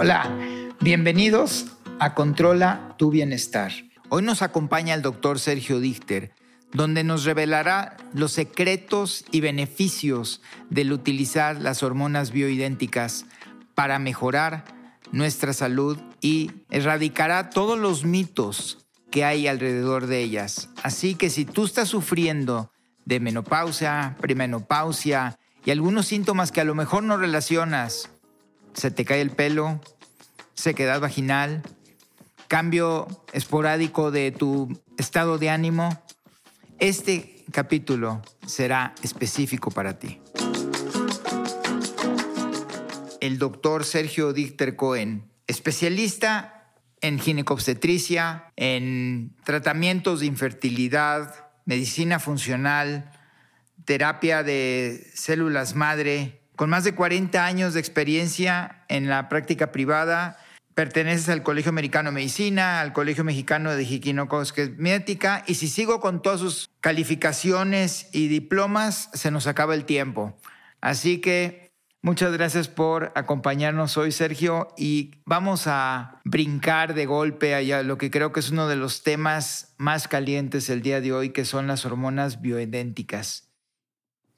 Hola, 0.00 0.30
bienvenidos 0.78 1.66
a 1.98 2.14
Controla 2.14 2.94
tu 2.98 3.10
Bienestar. 3.10 3.72
Hoy 4.10 4.22
nos 4.22 4.42
acompaña 4.42 4.94
el 4.94 5.02
doctor 5.02 5.40
Sergio 5.40 5.80
Dichter, 5.80 6.30
donde 6.72 7.02
nos 7.02 7.24
revelará 7.24 7.96
los 8.14 8.30
secretos 8.30 9.24
y 9.32 9.40
beneficios 9.40 10.40
del 10.70 10.92
utilizar 10.92 11.60
las 11.60 11.82
hormonas 11.82 12.30
bioidénticas 12.30 13.26
para 13.74 13.98
mejorar 13.98 14.62
nuestra 15.10 15.52
salud 15.52 15.98
y 16.20 16.52
erradicará 16.70 17.50
todos 17.50 17.76
los 17.76 18.04
mitos 18.04 18.86
que 19.10 19.24
hay 19.24 19.48
alrededor 19.48 20.06
de 20.06 20.22
ellas. 20.22 20.68
Así 20.84 21.16
que 21.16 21.28
si 21.28 21.44
tú 21.44 21.64
estás 21.64 21.88
sufriendo 21.88 22.70
de 23.04 23.18
menopausia, 23.18 24.16
premenopausia 24.20 25.40
y 25.64 25.72
algunos 25.72 26.06
síntomas 26.06 26.52
que 26.52 26.60
a 26.60 26.64
lo 26.64 26.76
mejor 26.76 27.02
no 27.02 27.16
relacionas, 27.16 28.10
se 28.78 28.92
te 28.92 29.04
cae 29.04 29.20
el 29.20 29.30
pelo, 29.30 29.80
sequedad 30.54 31.00
vaginal, 31.00 31.62
cambio 32.46 33.08
esporádico 33.32 34.12
de 34.12 34.30
tu 34.30 34.80
estado 34.96 35.36
de 35.36 35.50
ánimo, 35.50 36.00
este 36.78 37.44
capítulo 37.50 38.22
será 38.46 38.94
específico 39.02 39.72
para 39.72 39.98
ti. 39.98 40.20
El 43.20 43.38
doctor 43.38 43.84
Sergio 43.84 44.32
Dichter 44.32 44.76
Cohen, 44.76 45.28
especialista 45.48 46.72
en 47.00 47.18
ginecobstetricia, 47.18 48.52
en 48.54 49.34
tratamientos 49.44 50.20
de 50.20 50.26
infertilidad, 50.26 51.50
medicina 51.64 52.20
funcional, 52.20 53.10
terapia 53.84 54.44
de 54.44 55.04
células 55.14 55.74
madre, 55.74 56.42
con 56.58 56.70
más 56.70 56.82
de 56.82 56.96
40 56.96 57.46
años 57.46 57.72
de 57.72 57.78
experiencia 57.78 58.82
en 58.88 59.08
la 59.08 59.28
práctica 59.28 59.70
privada 59.70 60.38
perteneces 60.74 61.28
al 61.28 61.44
Colegio 61.44 61.68
Americano 61.68 62.10
de 62.10 62.16
Medicina, 62.16 62.80
al 62.80 62.92
Colegio 62.92 63.22
Mexicano 63.22 63.76
de 63.76 63.84
Ginecología 63.84 65.44
y 65.46 65.54
si 65.54 65.68
sigo 65.68 66.00
con 66.00 66.20
todas 66.20 66.40
sus 66.40 66.68
calificaciones 66.80 68.08
y 68.12 68.26
diplomas, 68.26 69.08
se 69.12 69.30
nos 69.30 69.46
acaba 69.46 69.76
el 69.76 69.84
tiempo. 69.84 70.36
Así 70.80 71.20
que 71.20 71.70
muchas 72.02 72.32
gracias 72.32 72.66
por 72.66 73.12
acompañarnos 73.14 73.96
hoy, 73.96 74.10
Sergio, 74.10 74.74
y 74.76 75.12
vamos 75.26 75.68
a 75.68 76.20
brincar 76.24 76.94
de 76.94 77.06
golpe 77.06 77.54
allá 77.54 77.84
lo 77.84 77.98
que 77.98 78.10
creo 78.10 78.32
que 78.32 78.40
es 78.40 78.50
uno 78.50 78.66
de 78.66 78.74
los 78.74 79.04
temas 79.04 79.74
más 79.78 80.08
calientes 80.08 80.68
el 80.70 80.82
día 80.82 81.00
de 81.00 81.12
hoy, 81.12 81.30
que 81.30 81.44
son 81.44 81.68
las 81.68 81.84
hormonas 81.84 82.40
bioidénticas. 82.40 83.48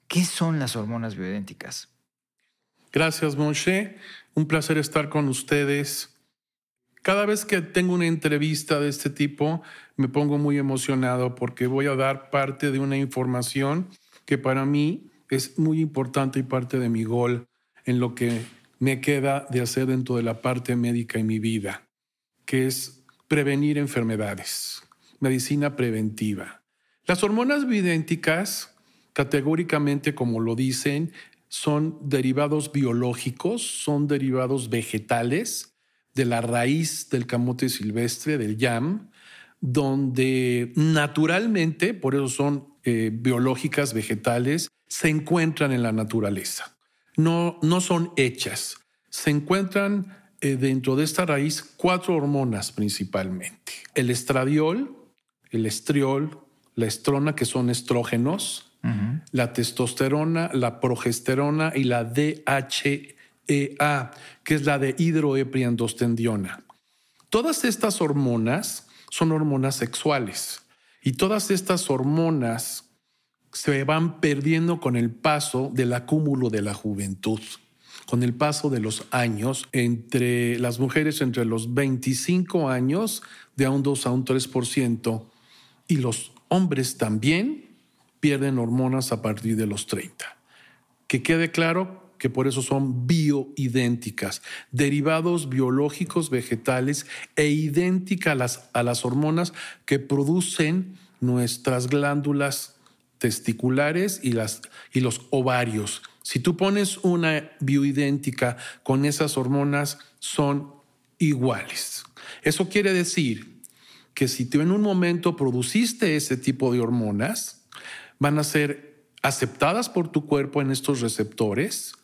¿Qué 0.07 0.23
son 0.23 0.59
las 0.59 0.75
hormonas 0.75 1.15
bioidénticas? 1.15 1.90
Gracias, 2.91 3.35
Moshe. 3.35 3.97
Un 4.33 4.47
placer 4.47 4.77
estar 4.77 5.09
con 5.09 5.27
ustedes. 5.27 6.17
Cada 7.01 7.25
vez 7.25 7.45
que 7.45 7.61
tengo 7.61 7.93
una 7.93 8.05
entrevista 8.05 8.79
de 8.79 8.89
este 8.89 9.09
tipo, 9.09 9.61
me 9.95 10.07
pongo 10.07 10.37
muy 10.37 10.57
emocionado 10.57 11.35
porque 11.35 11.67
voy 11.67 11.87
a 11.87 11.95
dar 11.95 12.29
parte 12.29 12.71
de 12.71 12.79
una 12.79 12.97
información 12.97 13.89
que 14.25 14.37
para 14.37 14.65
mí 14.65 15.11
es 15.29 15.57
muy 15.57 15.79
importante 15.79 16.39
y 16.39 16.43
parte 16.43 16.77
de 16.79 16.89
mi 16.89 17.03
gol 17.03 17.47
en 17.85 17.99
lo 17.99 18.13
que 18.13 18.41
me 18.79 18.99
queda 18.99 19.47
de 19.49 19.61
hacer 19.61 19.87
dentro 19.87 20.15
de 20.15 20.23
la 20.23 20.41
parte 20.41 20.75
médica 20.75 21.19
en 21.19 21.27
mi 21.27 21.39
vida, 21.39 21.87
que 22.45 22.67
es 22.67 23.03
prevenir 23.27 23.77
enfermedades, 23.77 24.83
medicina 25.19 25.75
preventiva. 25.75 26.61
Las 27.05 27.23
hormonas 27.23 27.67
bioidénticas, 27.67 28.75
categóricamente 29.13 30.13
como 30.13 30.39
lo 30.39 30.55
dicen, 30.55 31.13
son 31.51 31.97
derivados 32.01 32.71
biológicos, 32.71 33.83
son 33.83 34.07
derivados 34.07 34.69
vegetales 34.69 35.75
de 36.15 36.23
la 36.23 36.39
raíz 36.39 37.09
del 37.09 37.27
camote 37.27 37.67
silvestre, 37.67 38.37
del 38.37 38.55
yam, 38.55 39.09
donde 39.59 40.71
naturalmente, 40.77 41.93
por 41.93 42.15
eso 42.15 42.29
son 42.29 42.73
eh, 42.85 43.11
biológicas, 43.13 43.93
vegetales, 43.93 44.69
se 44.87 45.09
encuentran 45.09 45.73
en 45.73 45.83
la 45.83 45.91
naturaleza. 45.91 46.77
No, 47.17 47.59
no 47.61 47.81
son 47.81 48.13
hechas. 48.15 48.77
Se 49.09 49.29
encuentran 49.29 50.31
eh, 50.39 50.55
dentro 50.55 50.95
de 50.95 51.03
esta 51.03 51.25
raíz 51.25 51.63
cuatro 51.75 52.15
hormonas 52.15 52.71
principalmente. 52.71 53.73
El 53.93 54.09
estradiol, 54.09 54.95
el 55.49 55.65
estriol, 55.65 56.39
la 56.75 56.85
estrona, 56.85 57.35
que 57.35 57.43
son 57.43 57.69
estrógenos, 57.69 58.70
la 59.31 59.53
testosterona, 59.53 60.49
la 60.53 60.79
progesterona 60.79 61.71
y 61.75 61.83
la 61.83 62.03
DHE 62.03 63.15
EA, 63.47 64.11
que 64.43 64.55
es 64.55 64.65
la 64.65 64.79
de 64.79 64.95
hidroepriandostendiona. 64.97 66.63
Todas 67.29 67.63
estas 67.63 68.01
hormonas 68.01 68.87
son 69.09 69.31
hormonas 69.31 69.75
sexuales 69.75 70.61
y 71.03 71.13
todas 71.13 71.51
estas 71.51 71.89
hormonas 71.89 72.85
se 73.53 73.83
van 73.83 74.21
perdiendo 74.21 74.79
con 74.79 74.95
el 74.95 75.11
paso 75.11 75.69
del 75.73 75.93
acúmulo 75.93 76.49
de 76.49 76.61
la 76.61 76.73
juventud, 76.73 77.41
con 78.05 78.23
el 78.23 78.33
paso 78.33 78.69
de 78.69 78.79
los 78.79 79.05
años 79.11 79.67
entre 79.71 80.57
las 80.59 80.79
mujeres 80.79 81.21
entre 81.21 81.45
los 81.45 81.73
25 81.73 82.69
años 82.69 83.23
de 83.55 83.65
a 83.65 83.69
un 83.71 83.83
2 83.83 84.05
a 84.05 84.11
un 84.11 84.25
3% 84.25 85.25
y 85.87 85.97
los 85.97 86.31
hombres 86.47 86.97
también 86.97 87.70
pierden 88.21 88.57
hormonas 88.57 89.11
a 89.11 89.21
partir 89.21 89.57
de 89.57 89.67
los 89.67 89.87
30. 89.87 90.37
Que 91.07 91.21
quede 91.21 91.51
claro, 91.51 92.13
que 92.17 92.29
por 92.29 92.47
eso 92.47 92.61
son 92.61 93.07
bioidénticas, 93.07 94.43
derivados 94.71 95.49
biológicos 95.49 96.29
vegetales 96.29 97.07
e 97.35 97.47
idénticas 97.47 98.31
a 98.31 98.35
las, 98.35 98.69
a 98.73 98.83
las 98.83 99.03
hormonas 99.03 99.53
que 99.85 99.99
producen 99.99 100.97
nuestras 101.19 101.87
glándulas 101.87 102.75
testiculares 103.17 104.19
y, 104.23 104.33
las, 104.33 104.61
y 104.93 104.99
los 104.99 105.27
ovarios. 105.31 106.03
Si 106.21 106.39
tú 106.39 106.57
pones 106.57 106.97
una 106.99 107.51
bioidéntica 107.59 108.57
con 108.83 109.05
esas 109.05 109.35
hormonas, 109.35 109.97
son 110.19 110.73
iguales. 111.17 112.03
Eso 112.43 112.69
quiere 112.69 112.93
decir 112.93 113.61
que 114.13 114.27
si 114.27 114.45
tú 114.45 114.61
en 114.61 114.71
un 114.71 114.81
momento 114.81 115.35
produciste 115.35 116.15
ese 116.15 116.37
tipo 116.37 116.71
de 116.71 116.81
hormonas, 116.81 117.60
van 118.21 118.37
a 118.37 118.43
ser 118.43 119.07
aceptadas 119.23 119.89
por 119.89 120.11
tu 120.11 120.27
cuerpo 120.27 120.61
en 120.61 120.69
estos 120.69 121.01
receptores 121.01 121.95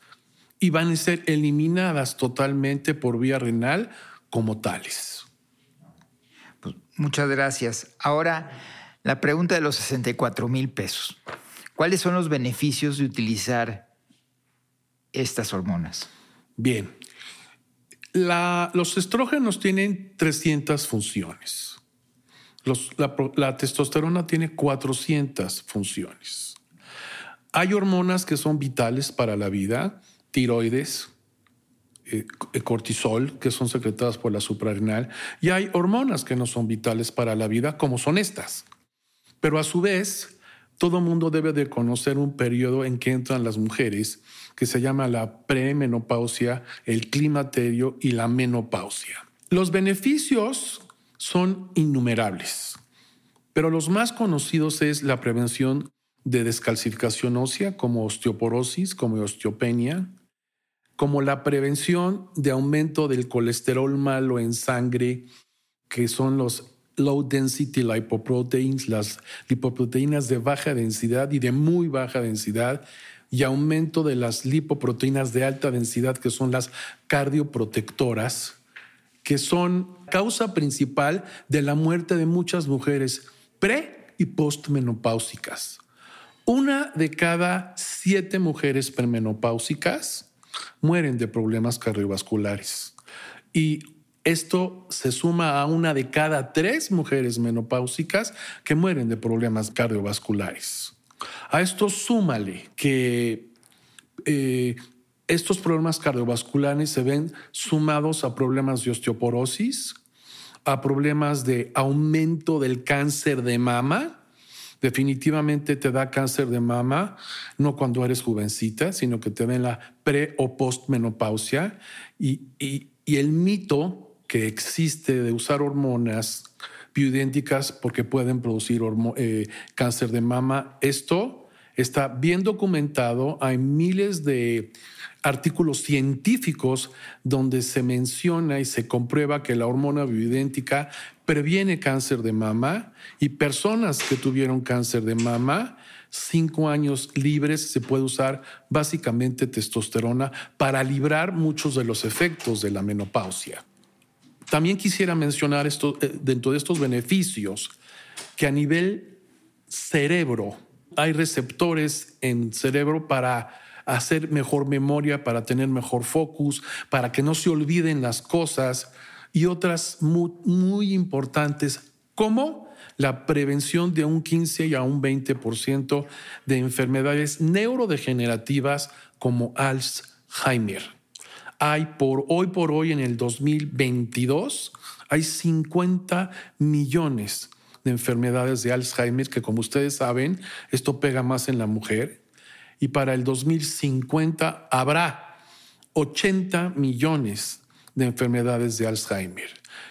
y 0.60 0.72
van 0.72 0.92
a 0.92 0.96
ser 0.96 1.22
eliminadas 1.28 2.18
totalmente 2.18 2.96
por 2.96 3.20
vía 3.20 3.38
renal 3.38 3.92
como 4.32 4.60
tales. 4.60 5.26
Pues, 6.60 6.74
muchas 6.96 7.30
gracias. 7.30 7.96
Ahora, 8.00 8.50
la 9.04 9.22
pregunta 9.22 9.54
de 9.54 9.62
los 9.62 9.76
64 9.76 10.48
mil 10.48 10.72
pesos. 10.72 11.22
¿Cuáles 11.76 12.02
son 12.02 12.16
los 12.16 12.30
beneficios 12.30 12.98
de 12.98 13.06
utilizar 13.06 13.94
estas 15.14 15.54
hormonas? 15.54 16.10
Bien, 16.56 16.98
los 18.14 18.98
estrógenos 18.98 19.60
tienen 19.60 20.16
300 20.18 20.88
funciones. 20.88 21.77
La, 22.68 23.58
testosterona 23.58 24.28
tiene 24.28 24.56
400 24.56 25.64
funciones. 25.64 26.56
Hay 27.52 27.74
hormonas 27.74 28.26
que 28.26 28.38
son 28.38 28.60
vitales 28.60 29.12
para 29.12 29.36
la 29.36 29.50
vida, 29.50 30.02
tiroides, 30.32 31.10
eh, 32.06 32.26
cortisol, 32.64 33.40
que 33.40 33.52
son 33.52 33.70
secretadas 33.70 34.18
por 34.18 34.32
la 34.32 34.42
suprarrenal, 34.42 35.10
y 35.42 35.50
hay 35.50 35.70
hormonas 35.74 36.24
que 36.24 36.36
no 36.36 36.46
son 36.46 36.68
vitales 36.68 37.12
para 37.12 37.36
la 37.36 37.48
vida, 37.48 37.78
como 37.78 37.98
son 37.98 38.18
estas. 38.18 38.66
Pero 39.40 39.60
a 39.60 39.64
su 39.64 39.82
vez, 39.82 40.38
todo 40.78 41.02
mundo 41.02 41.30
debe 41.30 41.54
de 41.54 41.70
conocer 41.70 42.18
un 42.18 42.38
periodo 42.38 42.86
en 42.86 43.00
que 43.00 43.12
entran 43.12 43.44
las 43.44 43.58
mujeres, 43.58 44.22
que 44.56 44.66
se 44.66 44.82
llama 44.82 45.08
la 45.08 45.46
premenopausia, 45.46 46.64
el 46.86 47.10
climaterio 47.10 47.98
y 48.00 48.12
la 48.12 48.28
menopausia. 48.28 49.28
Los 49.50 49.72
beneficios 49.72 50.82
son 51.18 51.72
innumerables, 51.76 52.78
pero 53.54 53.70
los 53.70 53.90
más 53.90 54.14
conocidos 54.14 54.82
es 54.82 55.04
la 55.04 55.20
prevención 55.20 55.90
de 56.24 56.44
descalcificación 56.44 57.38
ósea 57.38 57.78
como 57.78 58.06
osteoporosis, 58.06 58.96
como 58.96 59.22
osteopenia, 59.22 60.10
como 60.98 61.22
la 61.22 61.44
prevención 61.44 62.30
de 62.36 62.52
aumento 62.52 63.08
del 63.08 63.28
colesterol 63.30 63.98
malo 63.98 64.40
en 64.40 64.54
sangre, 64.54 65.26
que 65.88 66.08
son 66.08 66.38
los 66.38 66.72
low 66.98 67.28
density 67.28 67.84
lipoproteins, 67.84 68.90
las 68.90 69.20
lipoproteínas 69.48 70.28
de 70.28 70.40
baja 70.40 70.74
densidad 70.74 71.32
y 71.32 71.40
de 71.40 71.52
muy 71.52 71.88
baja 71.88 72.22
densidad, 72.22 72.86
y 73.30 73.44
aumento 73.44 74.04
de 74.04 74.16
las 74.16 74.46
lipoproteínas 74.46 75.34
de 75.34 75.44
alta 75.44 75.72
densidad, 75.72 76.18
que 76.18 76.30
son 76.30 76.52
las 76.52 76.72
cardioprotectoras, 77.08 78.57
que 79.28 79.38
son 79.38 79.98
causa 80.10 80.54
principal 80.54 81.26
de 81.50 81.62
la 81.62 81.76
muerte 81.76 82.16
de 82.16 82.26
muchas 82.26 82.68
mujeres 82.68 83.28
pre 83.60 84.14
y 84.18 84.24
postmenopáusicas. 84.28 85.80
Una 86.46 86.94
de 86.96 87.10
cada 87.10 87.74
siete 87.76 88.40
mujeres 88.40 88.90
premenopáusicas 88.90 90.32
mueren 90.80 91.18
de 91.18 91.28
problemas 91.28 91.78
cardiovasculares. 91.78 92.96
Y 93.52 93.80
esto 94.24 94.88
se 94.90 95.12
suma 95.12 95.60
a 95.60 95.66
una 95.66 95.94
de 95.94 96.10
cada 96.10 96.54
tres 96.54 96.90
mujeres 96.90 97.38
menopáusicas 97.38 98.34
que 98.64 98.76
mueren 98.76 99.10
de 99.10 99.18
problemas 99.18 99.72
cardiovasculares. 99.72 100.94
A 101.52 101.60
esto 101.60 101.90
súmale 101.90 102.70
que 102.78 103.52
eh, 104.24 104.78
estos 105.28 105.60
problemas 105.60 106.00
cardiovasculares 106.00 106.90
se 106.90 107.04
ven 107.04 107.34
sumados 107.52 108.24
a 108.24 108.34
problemas 108.34 108.84
de 108.84 108.92
osteoporosis, 108.92 109.96
a 110.64 110.82
problemas 110.82 111.46
de 111.46 111.72
aumento 111.76 112.60
del 112.60 112.84
cáncer 112.84 113.44
de 113.44 113.60
mama. 113.60 114.24
Definitivamente 114.82 115.76
te 115.76 115.92
da 115.92 116.12
cáncer 116.12 116.48
de 116.48 116.60
mama, 116.60 117.18
no 117.58 117.76
cuando 117.76 118.06
eres 118.06 118.22
jovencita, 118.22 118.94
sino 118.94 119.20
que 119.20 119.32
te 119.32 119.46
da 119.46 119.56
en 119.56 119.64
la 119.64 119.96
pre 120.04 120.34
o 120.38 120.56
postmenopausia. 120.56 121.80
Y, 122.20 122.42
y, 122.60 122.90
el 123.06 123.30
mito 123.30 124.18
que 124.28 124.48
existe 124.48 125.24
de 125.24 125.32
usar 125.32 125.62
hormonas 125.62 126.44
bioidénticas 126.94 127.72
porque 127.72 128.04
pueden 128.04 128.42
producir 128.42 128.82
eh, 129.16 129.48
cáncer 129.76 130.12
de 130.12 130.20
mama, 130.20 130.78
esto 130.82 131.47
está 131.78 132.08
bien 132.08 132.44
documentado. 132.44 133.38
Hay 133.40 133.58
miles 133.58 134.24
de 134.24 134.74
artículos 135.22 135.84
científicos 135.84 136.92
donde 137.24 137.62
se 137.62 137.84
menciona 137.84 138.60
y 138.60 138.66
se 138.66 138.88
comprueba 138.88 139.44
que 139.44 139.56
la 139.56 139.68
hormona 139.68 140.06
bioidéntica 140.06 140.90
previene 141.26 141.80
cáncer 141.80 142.22
de 142.24 142.34
mama 142.34 142.94
y 143.20 143.30
personas 143.30 144.00
que 144.00 144.16
tuvieron 144.16 144.62
cáncer 144.62 145.04
de 145.04 145.16
mama, 145.16 145.78
cinco 146.10 146.70
años 146.70 147.10
libres, 147.16 147.70
se 147.70 147.82
puede 147.82 148.04
usar 148.04 148.42
básicamente 148.70 149.46
testosterona 149.46 150.32
para 150.58 150.84
librar 150.84 151.34
muchos 151.34 151.76
de 151.76 151.84
los 151.84 152.06
efectos 152.06 152.62
de 152.62 152.72
la 152.72 152.82
menopausia. 152.82 153.64
También 154.50 154.78
quisiera 154.78 155.14
mencionar 155.14 155.68
esto, 155.68 155.98
eh, 156.02 156.18
dentro 156.22 156.54
de 156.54 156.58
estos 156.58 156.80
beneficios 156.80 157.70
que 158.38 158.48
a 158.48 158.52
nivel 158.52 159.20
cerebro 159.68 160.56
hay 160.98 161.14
receptores 161.14 162.18
en 162.22 162.52
cerebro 162.52 163.08
para 163.08 163.62
hacer 163.86 164.30
mejor 164.30 164.68
memoria, 164.68 165.24
para 165.24 165.46
tener 165.46 165.70
mejor 165.70 166.04
focus, 166.04 166.62
para 166.90 167.12
que 167.12 167.24
no 167.24 167.36
se 167.36 167.50
olviden 167.50 168.02
las 168.02 168.22
cosas 168.22 168.92
y 169.32 169.46
otras 169.46 170.00
muy, 170.02 170.94
importantes 170.94 171.94
como 172.16 172.68
la 172.98 173.26
prevención 173.26 173.94
de 173.94 174.04
un 174.04 174.24
15 174.24 174.68
y 174.68 174.76
a 174.76 174.82
un 174.82 175.02
20% 175.02 176.06
de 176.46 176.58
enfermedades 176.58 177.40
neurodegenerativas 177.40 178.90
como 179.20 179.54
Alzheimer. 179.56 180.98
Hay 181.60 181.94
por 181.98 182.26
hoy 182.28 182.48
por 182.48 182.72
hoy 182.72 182.92
en 182.92 183.00
el 183.00 183.18
2022 183.18 184.74
hay 185.10 185.24
50 185.24 186.32
millones 186.60 187.50
de 187.88 187.92
enfermedades 187.92 188.62
de 188.62 188.72
Alzheimer 188.72 189.30
que 189.30 189.42
como 189.42 189.62
ustedes 189.62 189.96
saben, 189.96 190.40
esto 190.72 191.00
pega 191.00 191.24
más 191.24 191.50
en 191.50 191.58
la 191.58 191.66
mujer 191.66 192.22
y 192.80 192.90
para 192.90 193.14
el 193.14 193.24
2050 193.24 194.68
habrá 194.72 195.38
80 195.94 196.74
millones 196.76 197.62
de 197.96 198.06
enfermedades 198.06 198.78
de 198.78 198.88
Alzheimer. 198.88 199.50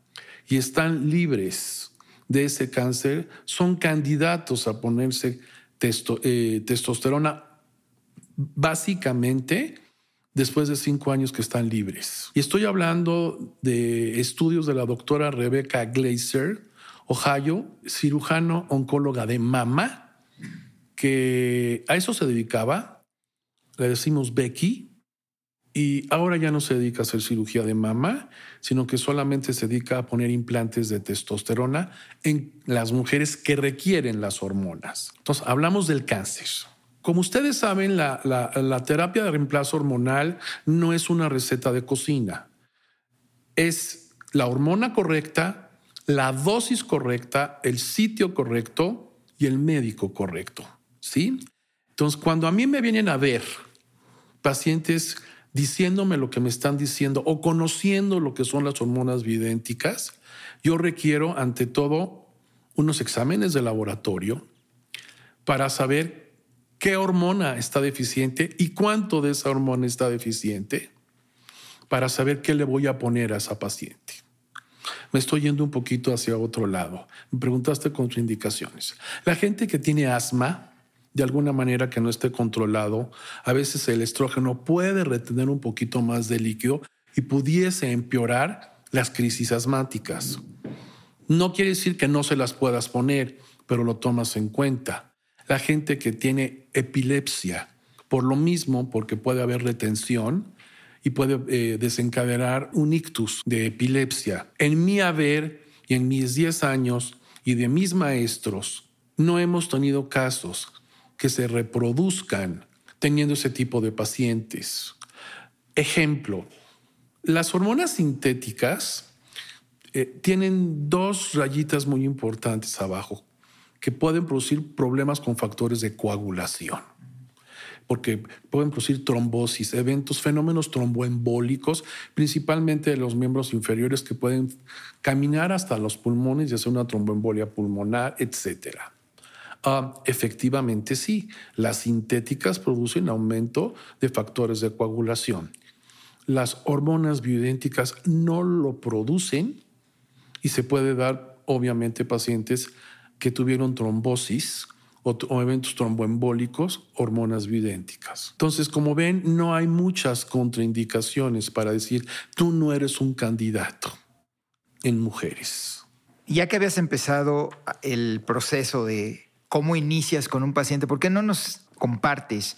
y 0.49 0.57
están 0.57 1.09
libres 1.09 1.93
de 2.27 2.47
ese 2.47 2.69
cáncer 2.69 3.29
son 3.45 3.77
candidatos 3.77 4.67
a 4.67 4.81
ponerse 4.81 5.39
eh, 5.81 6.65
testosterona 6.67 7.45
básicamente 8.35 9.86
después 10.37 10.69
de 10.69 10.77
cinco 10.77 11.13
años 11.13 11.33
que 11.33 11.41
están 11.41 11.71
libres. 11.71 12.31
Y 12.35 12.41
estoy 12.41 12.67
hablando 12.67 13.57
de 13.63 14.21
estudios 14.21 14.67
de 14.67 14.75
la 14.75 14.85
doctora 14.85 15.31
Rebecca 15.31 15.87
Glazer, 15.87 16.71
Ohio, 17.07 17.67
cirujano 17.89 18.67
oncóloga 18.69 19.25
de 19.25 19.39
mama, 19.39 20.21
que 20.95 21.85
a 21.89 21.97
eso 21.97 22.13
se 22.13 22.27
dedicaba. 22.27 23.03
Le 23.79 23.89
decimos 23.89 24.35
Becky, 24.35 25.03
y 25.73 26.07
ahora 26.11 26.37
ya 26.37 26.51
no 26.51 26.61
se 26.61 26.75
dedica 26.75 27.01
a 27.01 27.03
hacer 27.03 27.23
cirugía 27.23 27.63
de 27.63 27.75
mama, 27.75 28.29
sino 28.61 28.87
que 28.87 28.99
solamente 28.99 29.55
se 29.55 29.69
dedica 29.69 29.99
a 29.99 30.07
poner 30.07 30.31
implantes 30.31 30.91
de 30.91 31.01
testosterona 31.01 31.93
en 32.25 32.61
las 32.67 32.93
mujeres 32.93 33.39
que 33.39 33.57
requieren 33.57 34.21
las 34.21 34.43
hormonas. 34.43 35.13
Entonces, 35.17 35.45
hablamos 35.47 35.87
del 35.87 36.05
cáncer. 36.05 36.47
Como 37.07 37.21
ustedes 37.21 37.57
saben, 37.59 37.97
la, 37.97 38.83
terapia 38.85 39.23
de 39.23 39.31
reemplazo 39.31 39.77
hormonal 39.77 40.41
no 40.65 40.93
es 40.93 41.09
una 41.09 41.29
receta 41.29 41.71
de 41.71 41.85
cocina. 41.85 42.49
Es 43.55 44.11
la 44.33 44.47
hormona 44.47 44.93
correcta, 44.93 45.71
la 46.07 46.33
dosis 46.33 46.83
correcta, 46.83 47.61
el 47.63 47.79
sitio 47.79 48.35
correcto 48.35 49.21
y 49.39 49.47
el 49.47 49.61
médico 49.61 50.13
correcto. 50.15 50.67
¿Sí? 50.99 51.39
Entonces, 51.91 52.21
cuando 52.21 52.49
a 52.49 52.51
mí 52.51 52.67
me 52.67 52.81
vienen 52.81 53.09
a 53.09 53.17
ver 53.17 53.45
pacientes 54.43 55.17
diciéndome 55.53 56.17
lo 56.17 56.29
que 56.29 56.41
me 56.41 56.49
están 56.49 56.77
diciendo 56.77 57.23
o 57.25 57.41
conociendo 57.41 58.19
lo 58.19 58.35
que 58.35 58.45
son 58.45 58.65
las 58.65 58.81
hormonas 58.81 59.23
bioidénticas, 59.23 60.15
yo 60.65 60.77
requiero 60.77 61.39
ante 61.39 61.67
todo 61.67 62.27
unos 62.75 63.01
exámenes 63.01 63.53
de 63.53 63.63
laboratorio 63.63 64.45
para 65.45 65.71
saber 65.71 66.26
qué 66.79 66.97
hormona 66.97 67.57
está 67.57 67.81
deficiente 67.81 68.55
y 68.59 68.71
cuánto 68.71 69.21
de 69.21 69.33
esa 69.33 69.51
hormona 69.51 69.87
está 69.87 70.11
deficiente 70.11 70.91
para 71.89 72.09
saber 72.09 72.43
qué 72.43 72.55
le 72.55 72.65
voy 72.65 72.87
a 72.87 72.99
poner 72.99 73.33
a 73.33 73.37
esa 73.37 73.59
paciente. 73.59 74.15
Me 75.13 75.19
estoy 75.19 75.43
yendo 75.43 75.65
un 75.65 75.71
poquito 75.71 76.13
hacia 76.13 76.37
otro 76.37 76.67
lado. 76.67 77.07
Me 77.31 77.39
preguntaste 77.39 77.93
contraindicaciones. 77.93 78.97
La 79.25 79.35
gente 79.35 79.67
que 79.67 79.79
tiene 79.79 80.07
asma, 80.07 80.73
de 81.15 81.23
alguna 81.23 81.53
manera 81.53 81.89
que 81.89 82.01
no 82.01 82.11
esté 82.11 82.31
controlado, 82.31 83.11
a 83.45 83.53
veces 83.53 83.89
el 83.89 84.03
estrógeno 84.03 84.65
puede 84.65 85.05
retener 85.05 85.49
un 85.49 85.61
poquito 85.61 86.03
más 86.03 86.29
de 86.29 86.41
líquido 86.41 86.83
y 87.17 87.23
pudiese 87.23 87.93
empeorar 87.93 88.83
las 88.91 89.11
crisis 89.11 89.53
asmáticas. 89.53 90.41
No 91.29 91.53
quiere 91.53 91.71
decir 91.71 91.97
que 91.97 92.09
no 92.09 92.23
se 92.23 92.37
las 92.37 92.53
puedas 92.53 92.89
poner, 92.89 93.39
pero 93.67 93.83
lo 93.83 93.97
tomas 93.97 94.37
en 94.37 94.49
cuenta. 94.49 95.16
La 95.47 95.59
gente 95.59 95.99
que 95.99 96.13
tiene 96.13 96.67
epilepsia, 96.73 97.69
por 98.09 98.25
lo 98.25 98.37
mismo, 98.37 98.91
porque 98.91 99.17
puede 99.17 99.43
haber 99.43 99.63
retención 99.63 100.53
y 101.03 101.11
puede 101.11 101.39
eh, 101.49 101.79
desencadenar 101.79 102.71
un 102.73 102.93
ictus 102.93 103.43
de 103.47 103.67
epilepsia. 103.67 104.49
En 104.59 104.85
mi 104.85 105.01
haber 105.01 105.65
y 105.87 105.95
en 105.95 106.09
mis 106.09 106.35
10 106.35 106.65
años 106.65 107.17
y 107.45 107.55
de 107.55 107.69
mis 107.69 107.95
maestros, 107.95 108.91
no 109.17 109.39
hemos 109.39 109.69
tenido 109.69 110.09
casos 110.09 110.73
que 111.17 111.29
se 111.29 111.47
reproduzcan 111.47 112.67
teniendo 112.99 113.35
ese 113.35 113.51
tipo 113.51 113.81
de 113.81 113.93
pacientes. 113.93 114.97
Ejemplo, 115.77 116.47
las 117.23 117.55
hormonas 117.55 117.93
sintéticas 117.93 119.15
eh, 119.93 120.07
tienen 120.07 120.91
dos 120.91 121.35
rayitas 121.35 121.87
muy 121.87 122.05
importantes 122.05 122.81
abajo 122.81 123.25
que 123.81 123.93
pueden 123.93 124.27
producir 124.27 124.75
problemas 124.75 125.21
con 125.21 125.37
factores 125.37 125.81
de 125.81 125.97
coagulación, 125.97 126.81
porque 127.87 128.23
pueden 128.51 128.71
producir 128.71 129.05
trombosis, 129.05 129.75
eventos, 129.75 130.21
fenómenos 130.21 130.71
tromboembólicos, 130.71 131.85
principalmente 132.15 132.91
de 132.91 132.97
los 132.97 133.15
miembros 133.15 133.53
inferiores 133.53 134.03
que 134.03 134.15
pueden 134.15 134.53
caminar 135.03 135.53
hasta 135.53 135.79
los 135.79 135.97
pulmones 135.97 136.51
y 136.51 136.55
hacer 136.55 136.73
una 136.73 136.87
tromboembolia 136.87 137.55
pulmonar, 137.55 138.17
etcétera. 138.19 138.93
Ah, 139.63 140.01
efectivamente 140.05 140.95
sí, 140.95 141.29
las 141.57 141.79
sintéticas 141.79 142.61
producen 142.61 143.09
aumento 143.09 143.75
de 144.01 144.09
factores 144.09 144.61
de 144.61 144.71
coagulación. 144.71 145.51
Las 146.27 146.63
hormonas 146.65 147.21
bioidénticas 147.21 147.97
no 148.05 148.43
lo 148.43 148.81
producen 148.81 149.65
y 150.41 150.51
se 150.51 150.63
puede 150.63 150.95
dar, 150.95 151.39
obviamente, 151.47 152.05
pacientes 152.05 152.71
que 153.19 153.31
tuvieron 153.31 153.75
trombosis 153.75 154.69
o, 155.03 155.41
eventos 155.41 155.77
tromboembólicos, 155.77 156.89
hormonas 156.95 157.47
bioidénticas. 157.47 158.31
Entonces, 158.33 158.69
como 158.69 158.97
ven, 158.97 159.23
no 159.37 159.55
hay 159.55 159.69
muchas 159.69 160.25
contraindicaciones 160.25 161.51
para 161.51 161.71
decir 161.71 162.07
tú 162.35 162.51
no 162.51 162.73
eres 162.73 163.01
un 163.01 163.15
candidato 163.15 163.93
en 164.83 165.01
mujeres. 165.01 165.85
Ya 166.27 166.49
que 166.49 166.57
habías 166.57 166.77
empezado 166.77 167.51
el 167.83 168.21
proceso 168.27 168.85
de 168.85 169.31
cómo 169.49 169.77
inicias 169.77 170.29
con 170.29 170.43
un 170.43 170.53
paciente, 170.53 170.89
¿por 170.89 170.99
qué 170.99 171.09
no 171.09 171.23
nos 171.23 171.67
compartes? 171.77 172.57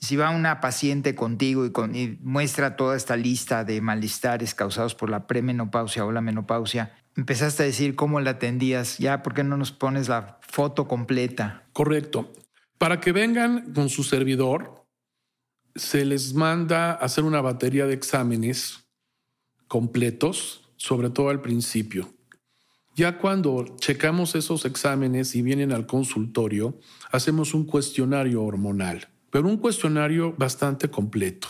Si 0.00 0.16
va 0.16 0.30
una 0.30 0.60
paciente 0.60 1.14
contigo 1.14 1.64
y, 1.64 2.18
muestra 2.22 2.76
toda 2.76 2.96
esta 2.96 3.16
lista 3.16 3.62
de 3.64 3.80
malestares 3.80 4.54
causados 4.54 4.96
por 4.96 5.10
la 5.10 5.28
premenopausia 5.28 6.04
o 6.04 6.10
la 6.10 6.20
menopausia, 6.20 6.92
empezaste 7.18 7.64
a 7.64 7.66
decir 7.66 7.96
cómo 7.96 8.20
la 8.20 8.30
atendías, 8.30 8.98
ya, 8.98 9.24
¿por 9.24 9.34
qué 9.34 9.42
no 9.42 9.56
nos 9.56 9.72
pones 9.72 10.08
la 10.08 10.38
foto 10.40 10.86
completa? 10.86 11.64
Correcto. 11.72 12.32
Para 12.78 13.00
que 13.00 13.10
vengan 13.10 13.72
con 13.74 13.88
su 13.88 14.04
servidor, 14.04 14.86
se 15.74 16.04
les 16.04 16.32
manda 16.34 16.92
hacer 16.92 17.24
una 17.24 17.40
batería 17.40 17.86
de 17.86 17.94
exámenes 17.94 18.84
completos, 19.66 20.70
sobre 20.76 21.10
todo 21.10 21.30
al 21.30 21.42
principio. 21.42 22.14
Ya 22.94 23.18
cuando 23.18 23.76
checamos 23.80 24.36
esos 24.36 24.64
exámenes 24.64 25.34
y 25.34 25.42
vienen 25.42 25.72
al 25.72 25.86
consultorio, 25.86 26.78
hacemos 27.10 27.52
un 27.52 27.64
cuestionario 27.64 28.44
hormonal, 28.44 29.08
pero 29.30 29.48
un 29.48 29.56
cuestionario 29.56 30.34
bastante 30.38 30.88
completo. 30.88 31.48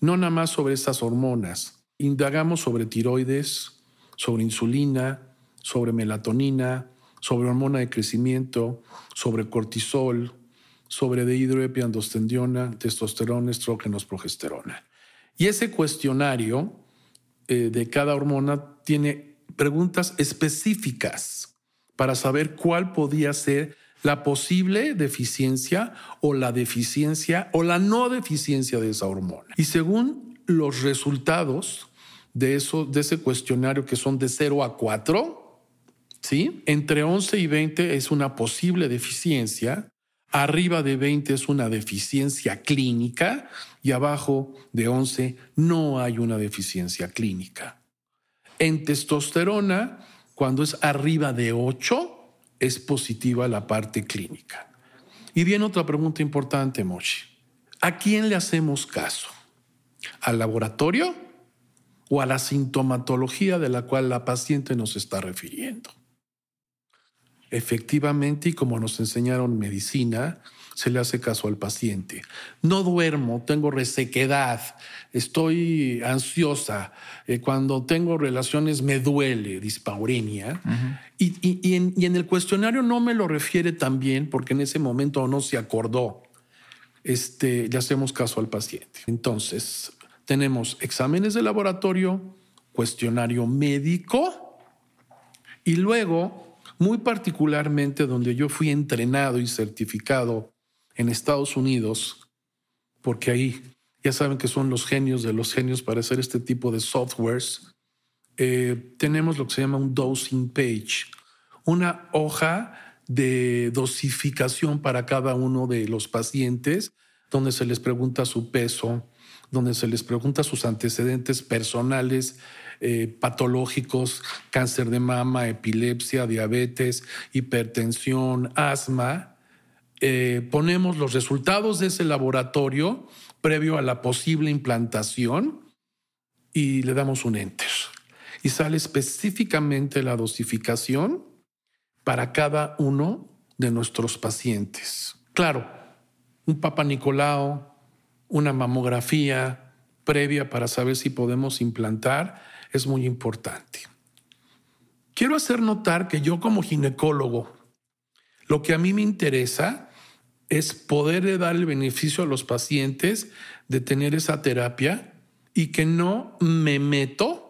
No 0.00 0.16
nada 0.16 0.30
más 0.30 0.48
sobre 0.48 0.72
estas 0.72 1.02
hormonas. 1.02 1.84
Indagamos 1.98 2.60
sobre 2.60 2.86
tiroides, 2.86 3.73
sobre 4.16 4.42
insulina, 4.42 5.36
sobre 5.62 5.92
melatonina, 5.92 6.90
sobre 7.20 7.48
hormona 7.48 7.78
de 7.78 7.88
crecimiento, 7.88 8.82
sobre 9.14 9.48
cortisol, 9.48 10.34
sobre 10.88 11.24
dehidroepiandrostendiona, 11.24 12.78
testosterona, 12.78 13.50
estrógenos, 13.50 14.04
progesterona. 14.04 14.84
Y 15.36 15.46
ese 15.46 15.70
cuestionario 15.70 16.72
eh, 17.48 17.70
de 17.72 17.90
cada 17.90 18.14
hormona 18.14 18.76
tiene 18.84 19.36
preguntas 19.56 20.14
específicas 20.18 21.56
para 21.96 22.14
saber 22.14 22.54
cuál 22.54 22.92
podía 22.92 23.32
ser 23.32 23.76
la 24.02 24.22
posible 24.22 24.94
deficiencia 24.94 25.94
o 26.20 26.34
la 26.34 26.52
deficiencia 26.52 27.48
o 27.52 27.62
la 27.62 27.78
no 27.78 28.10
deficiencia 28.10 28.78
de 28.78 28.90
esa 28.90 29.06
hormona. 29.06 29.54
Y 29.56 29.64
según 29.64 30.38
los 30.46 30.82
resultados 30.82 31.88
de, 32.34 32.60
de 32.88 33.00
ese 33.00 33.18
cuestionario 33.18 33.86
que 33.86 33.96
son 33.96 34.18
de 34.18 34.28
0 34.28 34.62
a 34.64 34.76
4, 34.76 35.60
¿sí? 36.20 36.62
entre 36.66 37.04
11 37.04 37.38
y 37.38 37.46
20 37.46 37.96
es 37.96 38.10
una 38.10 38.34
posible 38.36 38.88
deficiencia, 38.88 39.88
arriba 40.30 40.82
de 40.82 40.96
20 40.96 41.32
es 41.32 41.48
una 41.48 41.68
deficiencia 41.68 42.60
clínica 42.62 43.48
y 43.82 43.92
abajo 43.92 44.52
de 44.72 44.88
11 44.88 45.36
no 45.54 46.00
hay 46.00 46.18
una 46.18 46.36
deficiencia 46.36 47.08
clínica. 47.08 47.80
En 48.58 48.84
testosterona, 48.84 50.06
cuando 50.34 50.62
es 50.64 50.76
arriba 50.82 51.32
de 51.32 51.52
8, 51.52 52.10
es 52.58 52.78
positiva 52.78 53.46
la 53.46 53.66
parte 53.66 54.04
clínica. 54.04 54.70
Y 55.34 55.44
viene 55.44 55.64
otra 55.64 55.86
pregunta 55.86 56.22
importante, 56.22 56.82
Mochi. 56.82 57.22
¿A 57.80 57.98
quién 57.98 58.28
le 58.28 58.34
hacemos 58.34 58.86
caso? 58.86 59.28
¿Al 60.20 60.38
laboratorio 60.38 61.23
o 62.14 62.20
a 62.20 62.26
la 62.26 62.38
sintomatología 62.38 63.58
de 63.58 63.68
la 63.68 63.82
cual 63.82 64.08
la 64.08 64.24
paciente 64.24 64.76
nos 64.76 64.94
está 64.94 65.20
refiriendo? 65.20 65.90
Efectivamente, 67.50 68.50
y 68.50 68.52
como 68.52 68.78
nos 68.78 69.00
enseñaron 69.00 69.58
medicina, 69.58 70.38
se 70.74 70.90
le 70.90 71.00
hace 71.00 71.20
caso 71.20 71.48
al 71.48 71.56
paciente. 71.56 72.22
No 72.62 72.84
duermo, 72.84 73.42
tengo 73.44 73.70
resequedad, 73.72 74.60
estoy 75.12 76.02
ansiosa, 76.04 76.92
eh, 77.26 77.40
cuando 77.40 77.84
tengo 77.84 78.16
relaciones 78.16 78.82
me 78.82 79.00
duele, 79.00 79.58
dispaurenia. 79.60 80.60
y, 81.18 81.74
en, 81.74 81.94
el 82.16 82.26
cuestionario 82.26 82.82
no 82.82 83.00
me 83.00 83.14
lo 83.14 83.26
refiere 83.26 83.72
también 83.72 84.30
porque 84.30 84.52
en 84.52 84.60
ese 84.60 84.78
momento 84.78 85.26
no 85.26 85.40
se 85.40 85.58
acordó. 85.58 86.22
Este, 87.02 87.68
le 87.68 87.78
hacemos 87.78 88.12
caso 88.12 88.40
al 88.40 88.48
paciente. 88.48 89.00
Entonces, 89.06 89.92
tenemos 90.24 90.76
exámenes 90.80 91.34
de 91.34 91.42
laboratorio, 91.42 92.36
cuestionario 92.72 93.46
médico 93.46 94.58
y 95.64 95.76
luego, 95.76 96.58
muy 96.78 96.98
particularmente 96.98 98.06
donde 98.06 98.34
yo 98.34 98.48
fui 98.48 98.70
entrenado 98.70 99.38
y 99.38 99.46
certificado 99.46 100.52
en 100.94 101.08
Estados 101.08 101.56
Unidos, 101.56 102.28
porque 103.00 103.30
ahí 103.30 103.62
ya 104.02 104.12
saben 104.12 104.38
que 104.38 104.48
son 104.48 104.68
los 104.68 104.84
genios 104.84 105.22
de 105.22 105.32
los 105.32 105.54
genios 105.54 105.82
para 105.82 106.00
hacer 106.00 106.20
este 106.20 106.40
tipo 106.40 106.70
de 106.70 106.80
softwares, 106.80 107.74
eh, 108.36 108.94
tenemos 108.98 109.38
lo 109.38 109.46
que 109.46 109.54
se 109.54 109.60
llama 109.62 109.78
un 109.78 109.94
dosing 109.94 110.50
page, 110.50 111.06
una 111.64 112.08
hoja 112.12 112.98
de 113.06 113.70
dosificación 113.70 114.80
para 114.80 115.06
cada 115.06 115.34
uno 115.34 115.66
de 115.66 115.88
los 115.88 116.08
pacientes, 116.08 116.92
donde 117.30 117.52
se 117.52 117.64
les 117.64 117.80
pregunta 117.80 118.24
su 118.26 118.50
peso, 118.50 119.06
donde 119.54 119.72
se 119.72 119.88
les 119.88 120.02
pregunta 120.02 120.42
sus 120.42 120.66
antecedentes 120.66 121.42
personales, 121.42 122.38
eh, 122.80 123.06
patológicos, 123.06 124.22
cáncer 124.50 124.90
de 124.90 125.00
mama, 125.00 125.48
epilepsia, 125.48 126.26
diabetes, 126.26 127.04
hipertensión, 127.32 128.52
asma, 128.56 129.36
eh, 130.00 130.46
ponemos 130.50 130.98
los 130.98 131.14
resultados 131.14 131.78
de 131.78 131.86
ese 131.86 132.04
laboratorio 132.04 133.08
previo 133.40 133.78
a 133.78 133.82
la 133.82 134.02
posible 134.02 134.50
implantación 134.50 135.72
y 136.52 136.82
le 136.82 136.92
damos 136.92 137.24
un 137.24 137.36
enter. 137.36 137.70
Y 138.42 138.50
sale 138.50 138.76
específicamente 138.76 140.02
la 140.02 140.16
dosificación 140.16 141.24
para 142.02 142.32
cada 142.32 142.76
uno 142.78 143.30
de 143.56 143.70
nuestros 143.70 144.18
pacientes. 144.18 145.16
Claro, 145.32 145.66
un 146.44 146.60
Papa 146.60 146.84
Nicolau, 146.84 147.73
una 148.34 148.52
mamografía 148.52 149.74
previa 150.02 150.50
para 150.50 150.66
saber 150.66 150.96
si 150.96 151.08
podemos 151.08 151.60
implantar 151.60 152.42
es 152.72 152.88
muy 152.88 153.06
importante. 153.06 153.82
Quiero 155.14 155.36
hacer 155.36 155.62
notar 155.62 156.08
que 156.08 156.20
yo 156.20 156.40
como 156.40 156.60
ginecólogo, 156.60 157.56
lo 158.48 158.60
que 158.60 158.74
a 158.74 158.78
mí 158.78 158.92
me 158.92 159.02
interesa 159.02 159.88
es 160.48 160.74
poder 160.74 161.38
dar 161.38 161.54
el 161.54 161.64
beneficio 161.64 162.24
a 162.24 162.26
los 162.26 162.42
pacientes 162.42 163.30
de 163.68 163.80
tener 163.80 164.16
esa 164.16 164.42
terapia 164.42 165.14
y 165.54 165.68
que 165.68 165.86
no 165.86 166.36
me 166.40 166.80
meto 166.80 167.43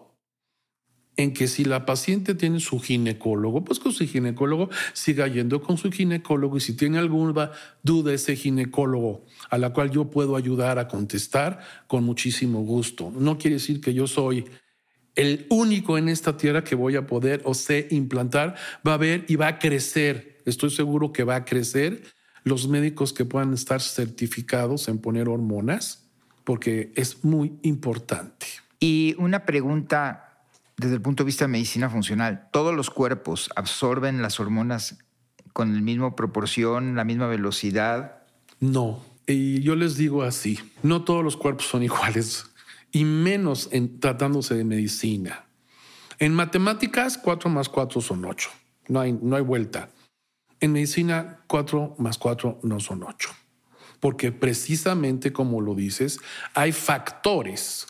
en 1.17 1.33
que 1.33 1.47
si 1.47 1.65
la 1.65 1.87
paciente 1.87 2.35
tiene 2.35 2.61
su 2.61 2.81
ginecólogo, 2.81 3.65
pues 3.65 3.79
con 3.79 3.93
su 3.93 4.07
ginecólogo 4.07 4.69
siga 4.93 5.29
yendo 5.29 5.63
con 5.63 5.79
su 5.79 5.91
ginecólogo 5.91 6.57
y 6.57 6.61
si 6.61 6.77
tiene 6.77 6.99
alguna 6.99 7.53
duda 7.83 8.13
ese 8.13 8.37
ginecólogo 8.37 9.25
a 9.51 9.59
la 9.59 9.73
cual 9.73 9.91
yo 9.91 10.11
puedo 10.11 10.37
ayudar 10.37 10.79
a 10.79 10.89
contestar 10.89 11.61
con 11.87 12.05
muchísimo 12.05 12.63
gusto. 12.63 13.13
No 13.17 13.39
quiere 13.39 13.57
decir 13.57 13.81
que 13.81 13.95
yo 13.95 14.07
soy 14.07 14.45
el 15.15 15.47
único 15.49 15.97
en 15.97 16.09
esta 16.09 16.37
tierra 16.37 16.65
que 16.65 16.75
voy 16.75 16.97
a 16.97 17.07
poder 17.07 17.41
o 17.45 17.55
sé 17.55 17.87
implantar, 17.91 18.57
va 18.87 18.95
a 18.95 18.99
ver 18.99 19.25
y 19.29 19.37
va 19.37 19.47
a 19.47 19.59
crecer. 19.59 20.43
Estoy 20.45 20.71
seguro 20.71 21.13
que 21.13 21.25
va 21.25 21.37
a 21.37 21.45
crecer 21.45 22.03
los 22.43 22.69
médicos 22.69 23.13
que 23.13 23.25
puedan 23.25 23.55
estar 23.55 23.81
certificados 23.81 24.89
en 24.89 24.99
poner 24.99 25.29
hormonas, 25.29 26.11
porque 26.45 26.93
es 26.95 27.25
muy 27.25 27.59
importante. 27.63 28.47
Y 28.81 29.15
una 29.19 29.47
pregunta 29.47 30.34
desde 30.77 30.95
el 30.95 31.03
punto 31.03 31.23
de 31.23 31.27
vista 31.27 31.45
de 31.45 31.49
medicina 31.49 31.89
funcional. 31.89 32.49
¿Todos 32.53 32.75
los 32.75 32.91
cuerpos 32.91 33.51
absorben 33.57 34.23
las 34.23 34.41
hormonas 34.41 34.99
con 35.53 35.75
la 35.75 35.81
misma 35.81 36.17
proporción, 36.17 36.97
la 36.97 37.05
misma 37.05 37.27
velocidad? 37.27 38.23
No. 38.61 39.05
Y 39.27 39.63
yo 39.63 39.77
les 39.77 39.97
digo 39.97 40.23
así, 40.23 40.59
no 40.83 41.05
todos 41.05 41.25
los 41.25 41.37
cuerpos 41.37 41.67
son 41.67 41.83
iguales, 41.83 42.47
y 42.93 43.05
menos 43.05 43.69
en, 43.73 43.99
tratándose 44.01 44.55
de 44.55 44.65
medicina. 44.65 45.47
En 46.19 46.35
matemáticas, 46.35 47.19
4 47.19 47.51
más 47.51 47.69
4 47.69 48.01
son 48.01 48.25
8. 48.25 48.51
No 48.89 49.01
hay, 49.01 49.13
no 49.13 49.37
hay 49.37 49.43
vuelta. 49.43 49.89
En 50.61 50.73
medicina, 50.73 51.41
4 51.47 51.97
más 51.99 52.19
4 52.19 52.61
no 52.63 52.81
son 52.81 53.03
8, 53.03 53.31
porque 53.99 54.31
precisamente 54.31 55.33
como 55.33 55.61
lo 55.61 55.75
dices, 55.75 56.21
hay 56.55 56.73
factores 56.73 57.87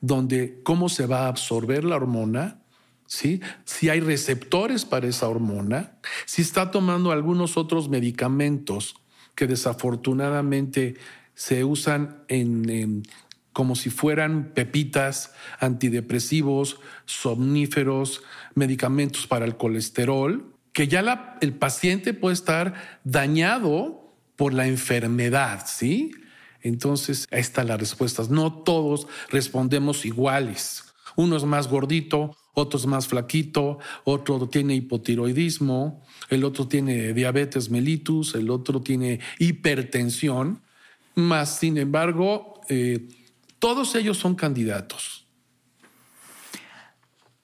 donde 0.00 0.60
cómo 0.62 0.88
se 0.88 1.06
va 1.06 1.22
a 1.22 1.28
absorber 1.28 1.84
la 1.84 1.96
hormona, 1.96 2.60
¿sí? 3.06 3.40
si 3.64 3.88
hay 3.88 4.00
receptores 4.00 4.84
para 4.84 5.08
esa 5.08 5.28
hormona, 5.28 5.98
si 6.26 6.42
está 6.42 6.70
tomando 6.70 7.10
algunos 7.10 7.56
otros 7.56 7.88
medicamentos 7.88 8.96
que 9.34 9.46
desafortunadamente 9.46 10.96
se 11.34 11.64
usan 11.64 12.24
en, 12.28 13.04
como 13.52 13.76
si 13.76 13.90
fueran 13.90 14.52
pepitas, 14.54 15.32
antidepresivos, 15.60 16.80
somníferos, 17.06 18.22
medicamentos 18.54 19.26
para 19.26 19.44
el 19.44 19.56
colesterol, 19.56 20.52
que 20.72 20.88
ya 20.88 21.36
el 21.40 21.54
paciente 21.54 22.14
puede 22.14 22.34
estar 22.34 23.00
dañado 23.04 24.14
por 24.36 24.54
la 24.54 24.66
enfermedad, 24.68 25.64
¿sí? 25.66 26.12
Entonces, 26.62 27.26
ahí 27.30 27.40
están 27.40 27.68
las 27.68 27.80
respuestas. 27.80 28.30
No 28.30 28.52
todos 28.52 29.06
respondemos 29.30 30.04
iguales. 30.04 30.84
Uno 31.16 31.36
es 31.36 31.44
más 31.44 31.68
gordito, 31.68 32.36
otro 32.54 32.78
es 32.78 32.86
más 32.86 33.06
flaquito, 33.06 33.78
otro 34.04 34.48
tiene 34.48 34.74
hipotiroidismo, 34.74 36.04
el 36.28 36.44
otro 36.44 36.68
tiene 36.68 37.12
diabetes 37.12 37.70
mellitus, 37.70 38.34
el 38.34 38.50
otro 38.50 38.80
tiene 38.82 39.20
hipertensión. 39.38 40.62
Más, 41.14 41.58
sin 41.58 41.78
embargo, 41.78 42.60
eh, 42.68 43.08
todos 43.58 43.94
ellos 43.94 44.18
son 44.18 44.34
candidatos. 44.34 45.26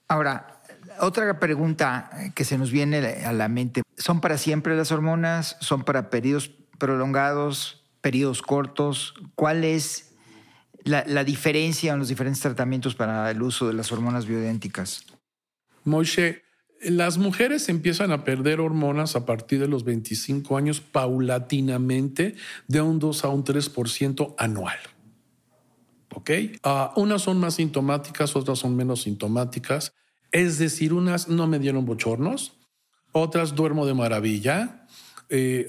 Ahora, 0.07 0.61
otra 0.99 1.39
pregunta 1.39 2.09
que 2.35 2.45
se 2.45 2.57
nos 2.57 2.71
viene 2.71 2.97
a 3.25 3.33
la 3.33 3.49
mente, 3.49 3.81
¿son 3.97 4.21
para 4.21 4.37
siempre 4.37 4.77
las 4.77 4.91
hormonas? 4.91 5.57
¿Son 5.59 5.83
para 5.83 6.09
periodos 6.09 6.51
prolongados, 6.77 7.84
periodos 8.05 8.43
cortos? 8.43 9.15
¿Cuál 9.33 9.63
es 9.63 10.13
la, 10.83 11.23
diferencia 11.23 11.91
en 11.91 11.97
los 11.97 12.07
diferentes 12.07 12.39
tratamientos 12.39 12.93
para 12.93 13.31
el 13.31 13.41
uso 13.41 13.67
de 13.67 13.73
las 13.73 13.91
hormonas 13.91 14.27
bioidénticas? 14.27 15.07
Moishe, 15.85 16.43
las 16.81 17.17
mujeres 17.17 17.67
empiezan 17.67 18.11
a 18.11 18.23
perder 18.23 18.59
hormonas 18.59 19.15
a 19.15 19.25
partir 19.25 19.59
de 19.59 19.67
los 19.67 19.85
25 19.85 20.55
años 20.55 20.81
paulatinamente 20.81 22.35
de 22.67 22.81
un 22.81 22.99
2 22.99 23.25
a 23.25 23.29
un 23.29 23.43
3% 23.43 24.35
anual. 24.37 24.77
¿Ok? 26.13 26.29
Ah, 26.61 26.93
unas 26.97 27.23
son 27.23 27.39
más 27.39 27.55
sintomáticas, 27.55 28.35
otras 28.35 28.59
son 28.59 28.75
menos 28.75 29.01
sintomáticas. 29.01 29.95
Es 30.31 30.59
decir, 30.59 30.93
unas 30.93 31.27
no 31.27 31.47
me 31.47 31.57
dieron 31.57 31.87
bochornos, 31.87 32.55
otras 33.13 33.55
duermo 33.55 33.87
de 33.87 33.95
maravilla. 33.95 34.84
Eh, 35.29 35.67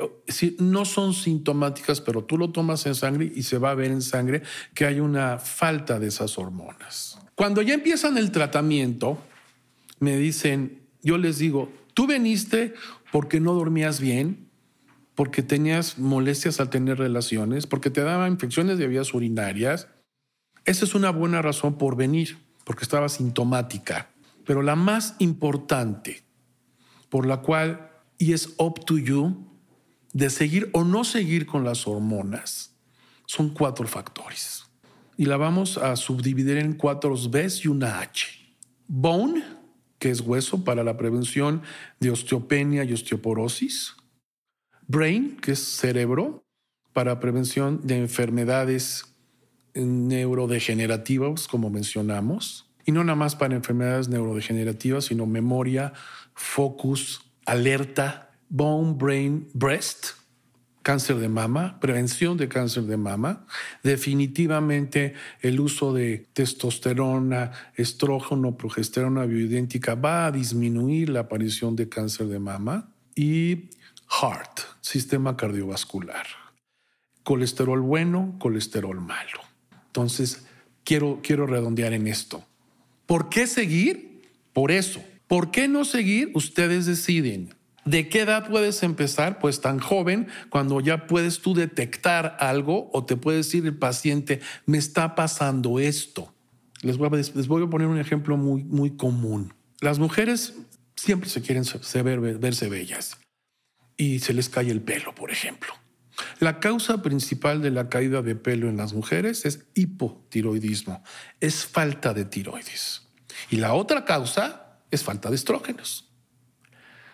no 0.59 0.85
son 0.85 1.15
sintomáticas, 1.15 2.01
pero 2.01 2.25
tú 2.25 2.37
lo 2.37 2.51
tomas 2.51 2.85
en 2.87 2.95
sangre 2.95 3.33
y 3.35 3.43
se 3.43 3.59
va 3.59 3.71
a 3.71 3.75
ver 3.75 3.91
en 3.91 4.03
sangre 4.03 4.43
que 4.75 4.85
hay 4.85 5.01
una 5.01 5.39
falta 5.39 5.99
de 5.99 6.09
esas 6.09 6.39
hormonas. 6.39 7.19
Cuando 7.35 7.63
ya 7.63 7.75
empiezan 7.75 8.19
el 8.19 8.33
tratamiento, 8.33 9.19
me 9.99 10.17
dicen, 10.17 10.83
yo 11.03 11.19
les 11.19 11.39
digo, 11.39 11.71
tú 11.95 12.07
veniste 12.07 12.75
porque 13.13 13.41
no 13.41 13.55
dormías 13.55 14.01
bien, 14.01 14.49
porque 15.15 15.43
tenías 15.43 15.99
molestias 15.99 16.61
al 16.61 16.69
tener 16.69 16.99
relaciones, 16.99 17.67
porque 17.67 17.91
te 17.91 18.03
daban 18.03 18.33
infecciones 18.33 18.79
de 18.79 18.87
vías 18.87 19.15
urinarias, 19.15 19.89
esa 20.67 20.85
es 20.85 20.95
una 20.95 21.11
buena 21.11 21.41
razón 21.41 21.79
por 21.79 21.97
venir, 21.97 22.39
porque 22.65 22.83
estaba 22.83 23.09
sintomática. 23.09 24.11
Pero 24.45 24.63
la 24.63 24.77
más 24.77 25.15
importante, 25.19 26.23
por 27.09 27.27
la 27.27 27.39
cual, 27.39 27.91
y 28.19 28.33
es 28.33 28.55
up 28.59 28.85
to 28.85 28.99
you, 28.99 29.47
de 30.13 30.31
seguir 30.31 30.71
o 30.73 30.85
no 30.85 31.05
seguir 31.05 31.47
con 31.47 31.65
las 31.65 31.87
hormonas, 31.87 32.75
son 33.27 33.51
cuatro 33.51 33.87
factores. 33.87 34.65
Y 35.17 35.27
la 35.27 35.37
vamos 35.37 35.79
a 35.79 35.97
subdividir 35.97 36.59
en 36.59 36.75
cuatro 36.75 37.15
Bs 37.15 37.65
y 37.65 37.69
una 37.69 38.01
H. 38.01 38.27
Bone, 38.87 39.43
que 39.99 40.11
es 40.11 40.21
hueso 40.21 40.65
para 40.65 40.85
la 40.85 40.97
prevención 40.97 41.63
de 42.01 42.11
osteopenia 42.11 42.85
y 42.85 42.93
osteoporosis. 42.93 43.95
Brain, 44.87 45.37
que 45.37 45.53
es 45.53 45.59
cerebro, 45.59 46.45
para 46.93 47.19
prevención 47.19 47.81
de 47.83 47.99
enfermedades 47.99 49.17
neurodegenerativas, 49.75 51.49
como 51.49 51.69
mencionamos, 51.71 52.71
y 52.87 52.93
no 52.93 53.03
nada 53.03 53.17
más 53.17 53.37
para 53.37 53.57
enfermedades 53.57 54.09
neurodegenerativas, 54.09 55.07
sino 55.07 55.27
memoria, 55.27 55.93
focus, 56.35 57.26
alerta, 57.47 58.31
bone, 58.49 58.95
brain, 58.95 59.49
breast, 59.55 60.09
cáncer 60.83 61.17
de 61.17 61.29
mama, 61.29 61.81
prevención 61.81 62.37
de 62.37 62.49
cáncer 62.49 62.85
de 62.85 62.97
mama, 62.97 63.45
definitivamente 63.83 65.15
el 65.41 65.59
uso 65.59 65.93
de 65.93 66.29
testosterona, 66.33 67.51
estrógeno, 67.75 68.57
progesterona 68.57 69.27
bioidéntica 69.27 69.97
va 69.97 70.27
a 70.27 70.31
disminuir 70.31 71.09
la 71.09 71.21
aparición 71.21 71.75
de 71.75 71.89
cáncer 71.89 72.29
de 72.29 72.39
mama 72.39 72.93
y 73.17 73.71
heart, 74.21 74.61
sistema 74.81 75.37
cardiovascular, 75.37 76.27
colesterol 77.25 77.81
bueno, 77.81 78.37
colesterol 78.39 79.01
malo. 79.01 79.41
Entonces, 79.87 80.47
quiero, 80.85 81.19
quiero 81.21 81.49
redondear 81.49 81.95
en 81.95 82.07
esto. 82.07 82.45
¿Por 83.07 83.29
qué 83.29 83.49
seguir? 83.49 84.23
Por 84.53 84.71
eso. 84.71 85.03
¿Por 85.29 85.51
qué 85.51 85.69
no 85.69 85.85
seguir? 85.85 86.31
Ustedes 86.35 86.87
deciden. 86.87 87.55
¿De 87.85 88.09
qué 88.09 88.23
edad 88.23 88.49
puedes 88.49 88.83
empezar? 88.83 89.39
Pues 89.39 89.61
tan 89.61 89.79
joven, 89.79 90.27
cuando 90.51 90.81
ya 90.81 91.07
puedes 91.07 91.41
tú 91.41 91.55
detectar 91.55 92.37
algo 92.41 92.91
o 92.93 93.05
te 93.05 93.17
puede 93.17 93.39
decir 93.39 93.65
el 93.65 93.77
paciente, 93.77 94.41
me 94.67 94.77
está 94.77 95.15
pasando 95.15 95.79
esto. 95.79 96.35
Les 96.83 96.97
voy 96.97 97.09
a, 97.09 97.17
les 97.17 97.47
voy 97.47 97.63
a 97.63 97.71
poner 97.71 97.87
un 97.87 97.99
ejemplo 97.99 98.37
muy, 98.37 98.65
muy 98.65 98.97
común. 98.97 99.55
Las 99.81 99.99
mujeres 99.99 100.55
siempre 100.97 101.31
se 101.31 101.43
quieren 101.43 101.65
verse 102.41 102.69
bellas 102.69 103.19
y 103.97 104.19
se 104.19 104.33
les 104.33 104.49
cae 104.49 104.71
el 104.71 104.83
pelo, 104.83 105.15
por 105.15 105.31
ejemplo. 105.31 105.73
La 106.41 106.61
causa 106.61 107.03
principal 107.03 107.63
de 107.63 107.71
la 107.71 107.89
caída 107.89 108.23
de 108.23 108.35
pelo 108.35 108.69
en 108.69 108.77
las 108.77 108.95
mujeres 108.95 109.45
es 109.45 109.67
hipotiroidismo, 109.75 111.05
es 111.41 111.67
falta 111.67 112.15
de 112.15 112.25
tiroides. 112.25 113.09
Y 113.51 113.57
la 113.57 113.75
otra 113.75 114.05
causa 114.05 114.66
es 114.91 115.03
falta 115.05 115.31
de 115.31 115.37
estrógenos. 115.37 116.09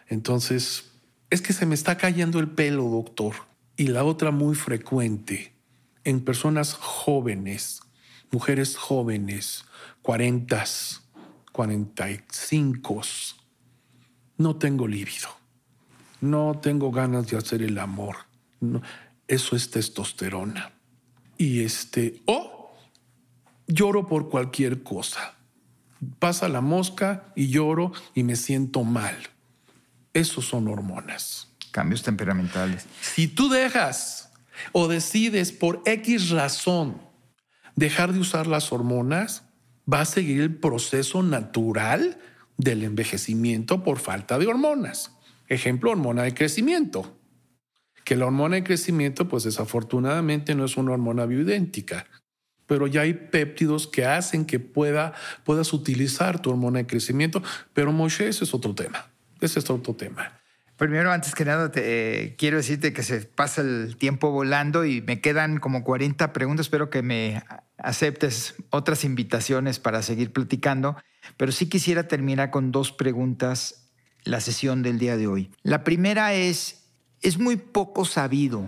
Entonces, 0.08 0.90
es 1.30 1.40
que 1.40 1.52
se 1.52 1.66
me 1.66 1.74
está 1.74 1.96
cayendo 1.96 2.38
el 2.38 2.48
pelo, 2.48 2.84
doctor. 2.84 3.34
Y 3.76 3.88
la 3.88 4.04
otra 4.04 4.30
muy 4.30 4.54
frecuente 4.54 5.54
en 6.04 6.24
personas 6.24 6.74
jóvenes, 6.74 7.80
mujeres 8.30 8.76
jóvenes, 8.76 9.64
40, 10.02 10.64
45, 11.52 13.02
no 14.36 14.56
tengo 14.56 14.86
líbido, 14.86 15.28
no 16.20 16.58
tengo 16.60 16.90
ganas 16.90 17.28
de 17.28 17.38
hacer 17.38 17.62
el 17.62 17.78
amor 17.78 18.16
eso 19.32 19.56
es 19.56 19.70
testosterona. 19.70 20.72
Y 21.38 21.62
este, 21.62 22.20
o 22.26 22.76
lloro 23.66 24.06
por 24.06 24.28
cualquier 24.28 24.82
cosa. 24.82 25.36
Pasa 26.18 26.48
la 26.48 26.60
mosca 26.60 27.32
y 27.36 27.48
lloro 27.48 27.92
y 28.14 28.22
me 28.22 28.36
siento 28.36 28.84
mal. 28.84 29.16
Esos 30.12 30.46
son 30.46 30.68
hormonas. 30.68 31.48
Cambios 31.70 32.02
temperamentales. 32.02 32.86
Si 33.00 33.28
tú 33.28 33.48
dejas 33.48 34.32
o 34.72 34.88
decides 34.88 35.52
por 35.52 35.82
X 35.86 36.30
razón 36.30 37.00
dejar 37.76 38.12
de 38.12 38.18
usar 38.18 38.46
las 38.46 38.72
hormonas, 38.72 39.44
va 39.90 40.00
a 40.02 40.04
seguir 40.04 40.40
el 40.40 40.54
proceso 40.54 41.22
natural 41.22 42.18
del 42.58 42.82
envejecimiento 42.82 43.82
por 43.82 43.98
falta 43.98 44.38
de 44.38 44.46
hormonas. 44.46 45.16
Ejemplo, 45.48 45.90
hormona 45.90 46.22
de 46.22 46.34
crecimiento 46.34 47.18
que 48.04 48.16
la 48.16 48.26
hormona 48.26 48.56
de 48.56 48.64
crecimiento, 48.64 49.28
pues 49.28 49.44
desafortunadamente 49.44 50.54
no 50.54 50.64
es 50.64 50.76
una 50.76 50.92
hormona 50.92 51.26
bioidéntica, 51.26 52.06
pero 52.72 52.86
ya 52.86 53.02
hay 53.02 53.12
péptidos 53.12 53.86
que 53.86 54.06
hacen 54.06 54.46
que 54.46 54.58
pueda, 54.58 55.12
puedas 55.44 55.74
utilizar 55.74 56.40
tu 56.40 56.48
hormona 56.48 56.78
de 56.78 56.86
crecimiento. 56.86 57.42
Pero 57.74 57.92
Moshe, 57.92 58.26
ese 58.28 58.44
es 58.44 58.54
otro 58.54 58.74
tema. 58.74 59.10
Ese 59.42 59.58
es 59.58 59.68
otro 59.68 59.94
tema. 59.94 60.40
Primero, 60.78 61.12
antes 61.12 61.34
que 61.34 61.44
nada, 61.44 61.70
te, 61.70 61.82
eh, 61.84 62.34
quiero 62.36 62.56
decirte 62.56 62.94
que 62.94 63.02
se 63.02 63.26
pasa 63.26 63.60
el 63.60 63.98
tiempo 63.98 64.30
volando 64.30 64.86
y 64.86 65.02
me 65.02 65.20
quedan 65.20 65.60
como 65.60 65.84
40 65.84 66.32
preguntas. 66.32 66.64
Espero 66.64 66.88
que 66.88 67.02
me 67.02 67.42
aceptes 67.76 68.54
otras 68.70 69.04
invitaciones 69.04 69.78
para 69.78 70.00
seguir 70.00 70.32
platicando. 70.32 70.96
Pero 71.36 71.52
sí 71.52 71.68
quisiera 71.68 72.08
terminar 72.08 72.50
con 72.50 72.72
dos 72.72 72.90
preguntas 72.90 73.90
la 74.24 74.40
sesión 74.40 74.82
del 74.82 74.98
día 74.98 75.18
de 75.18 75.26
hoy. 75.26 75.50
La 75.62 75.84
primera 75.84 76.32
es, 76.32 76.86
es 77.20 77.38
muy 77.38 77.56
poco 77.56 78.06
sabido. 78.06 78.66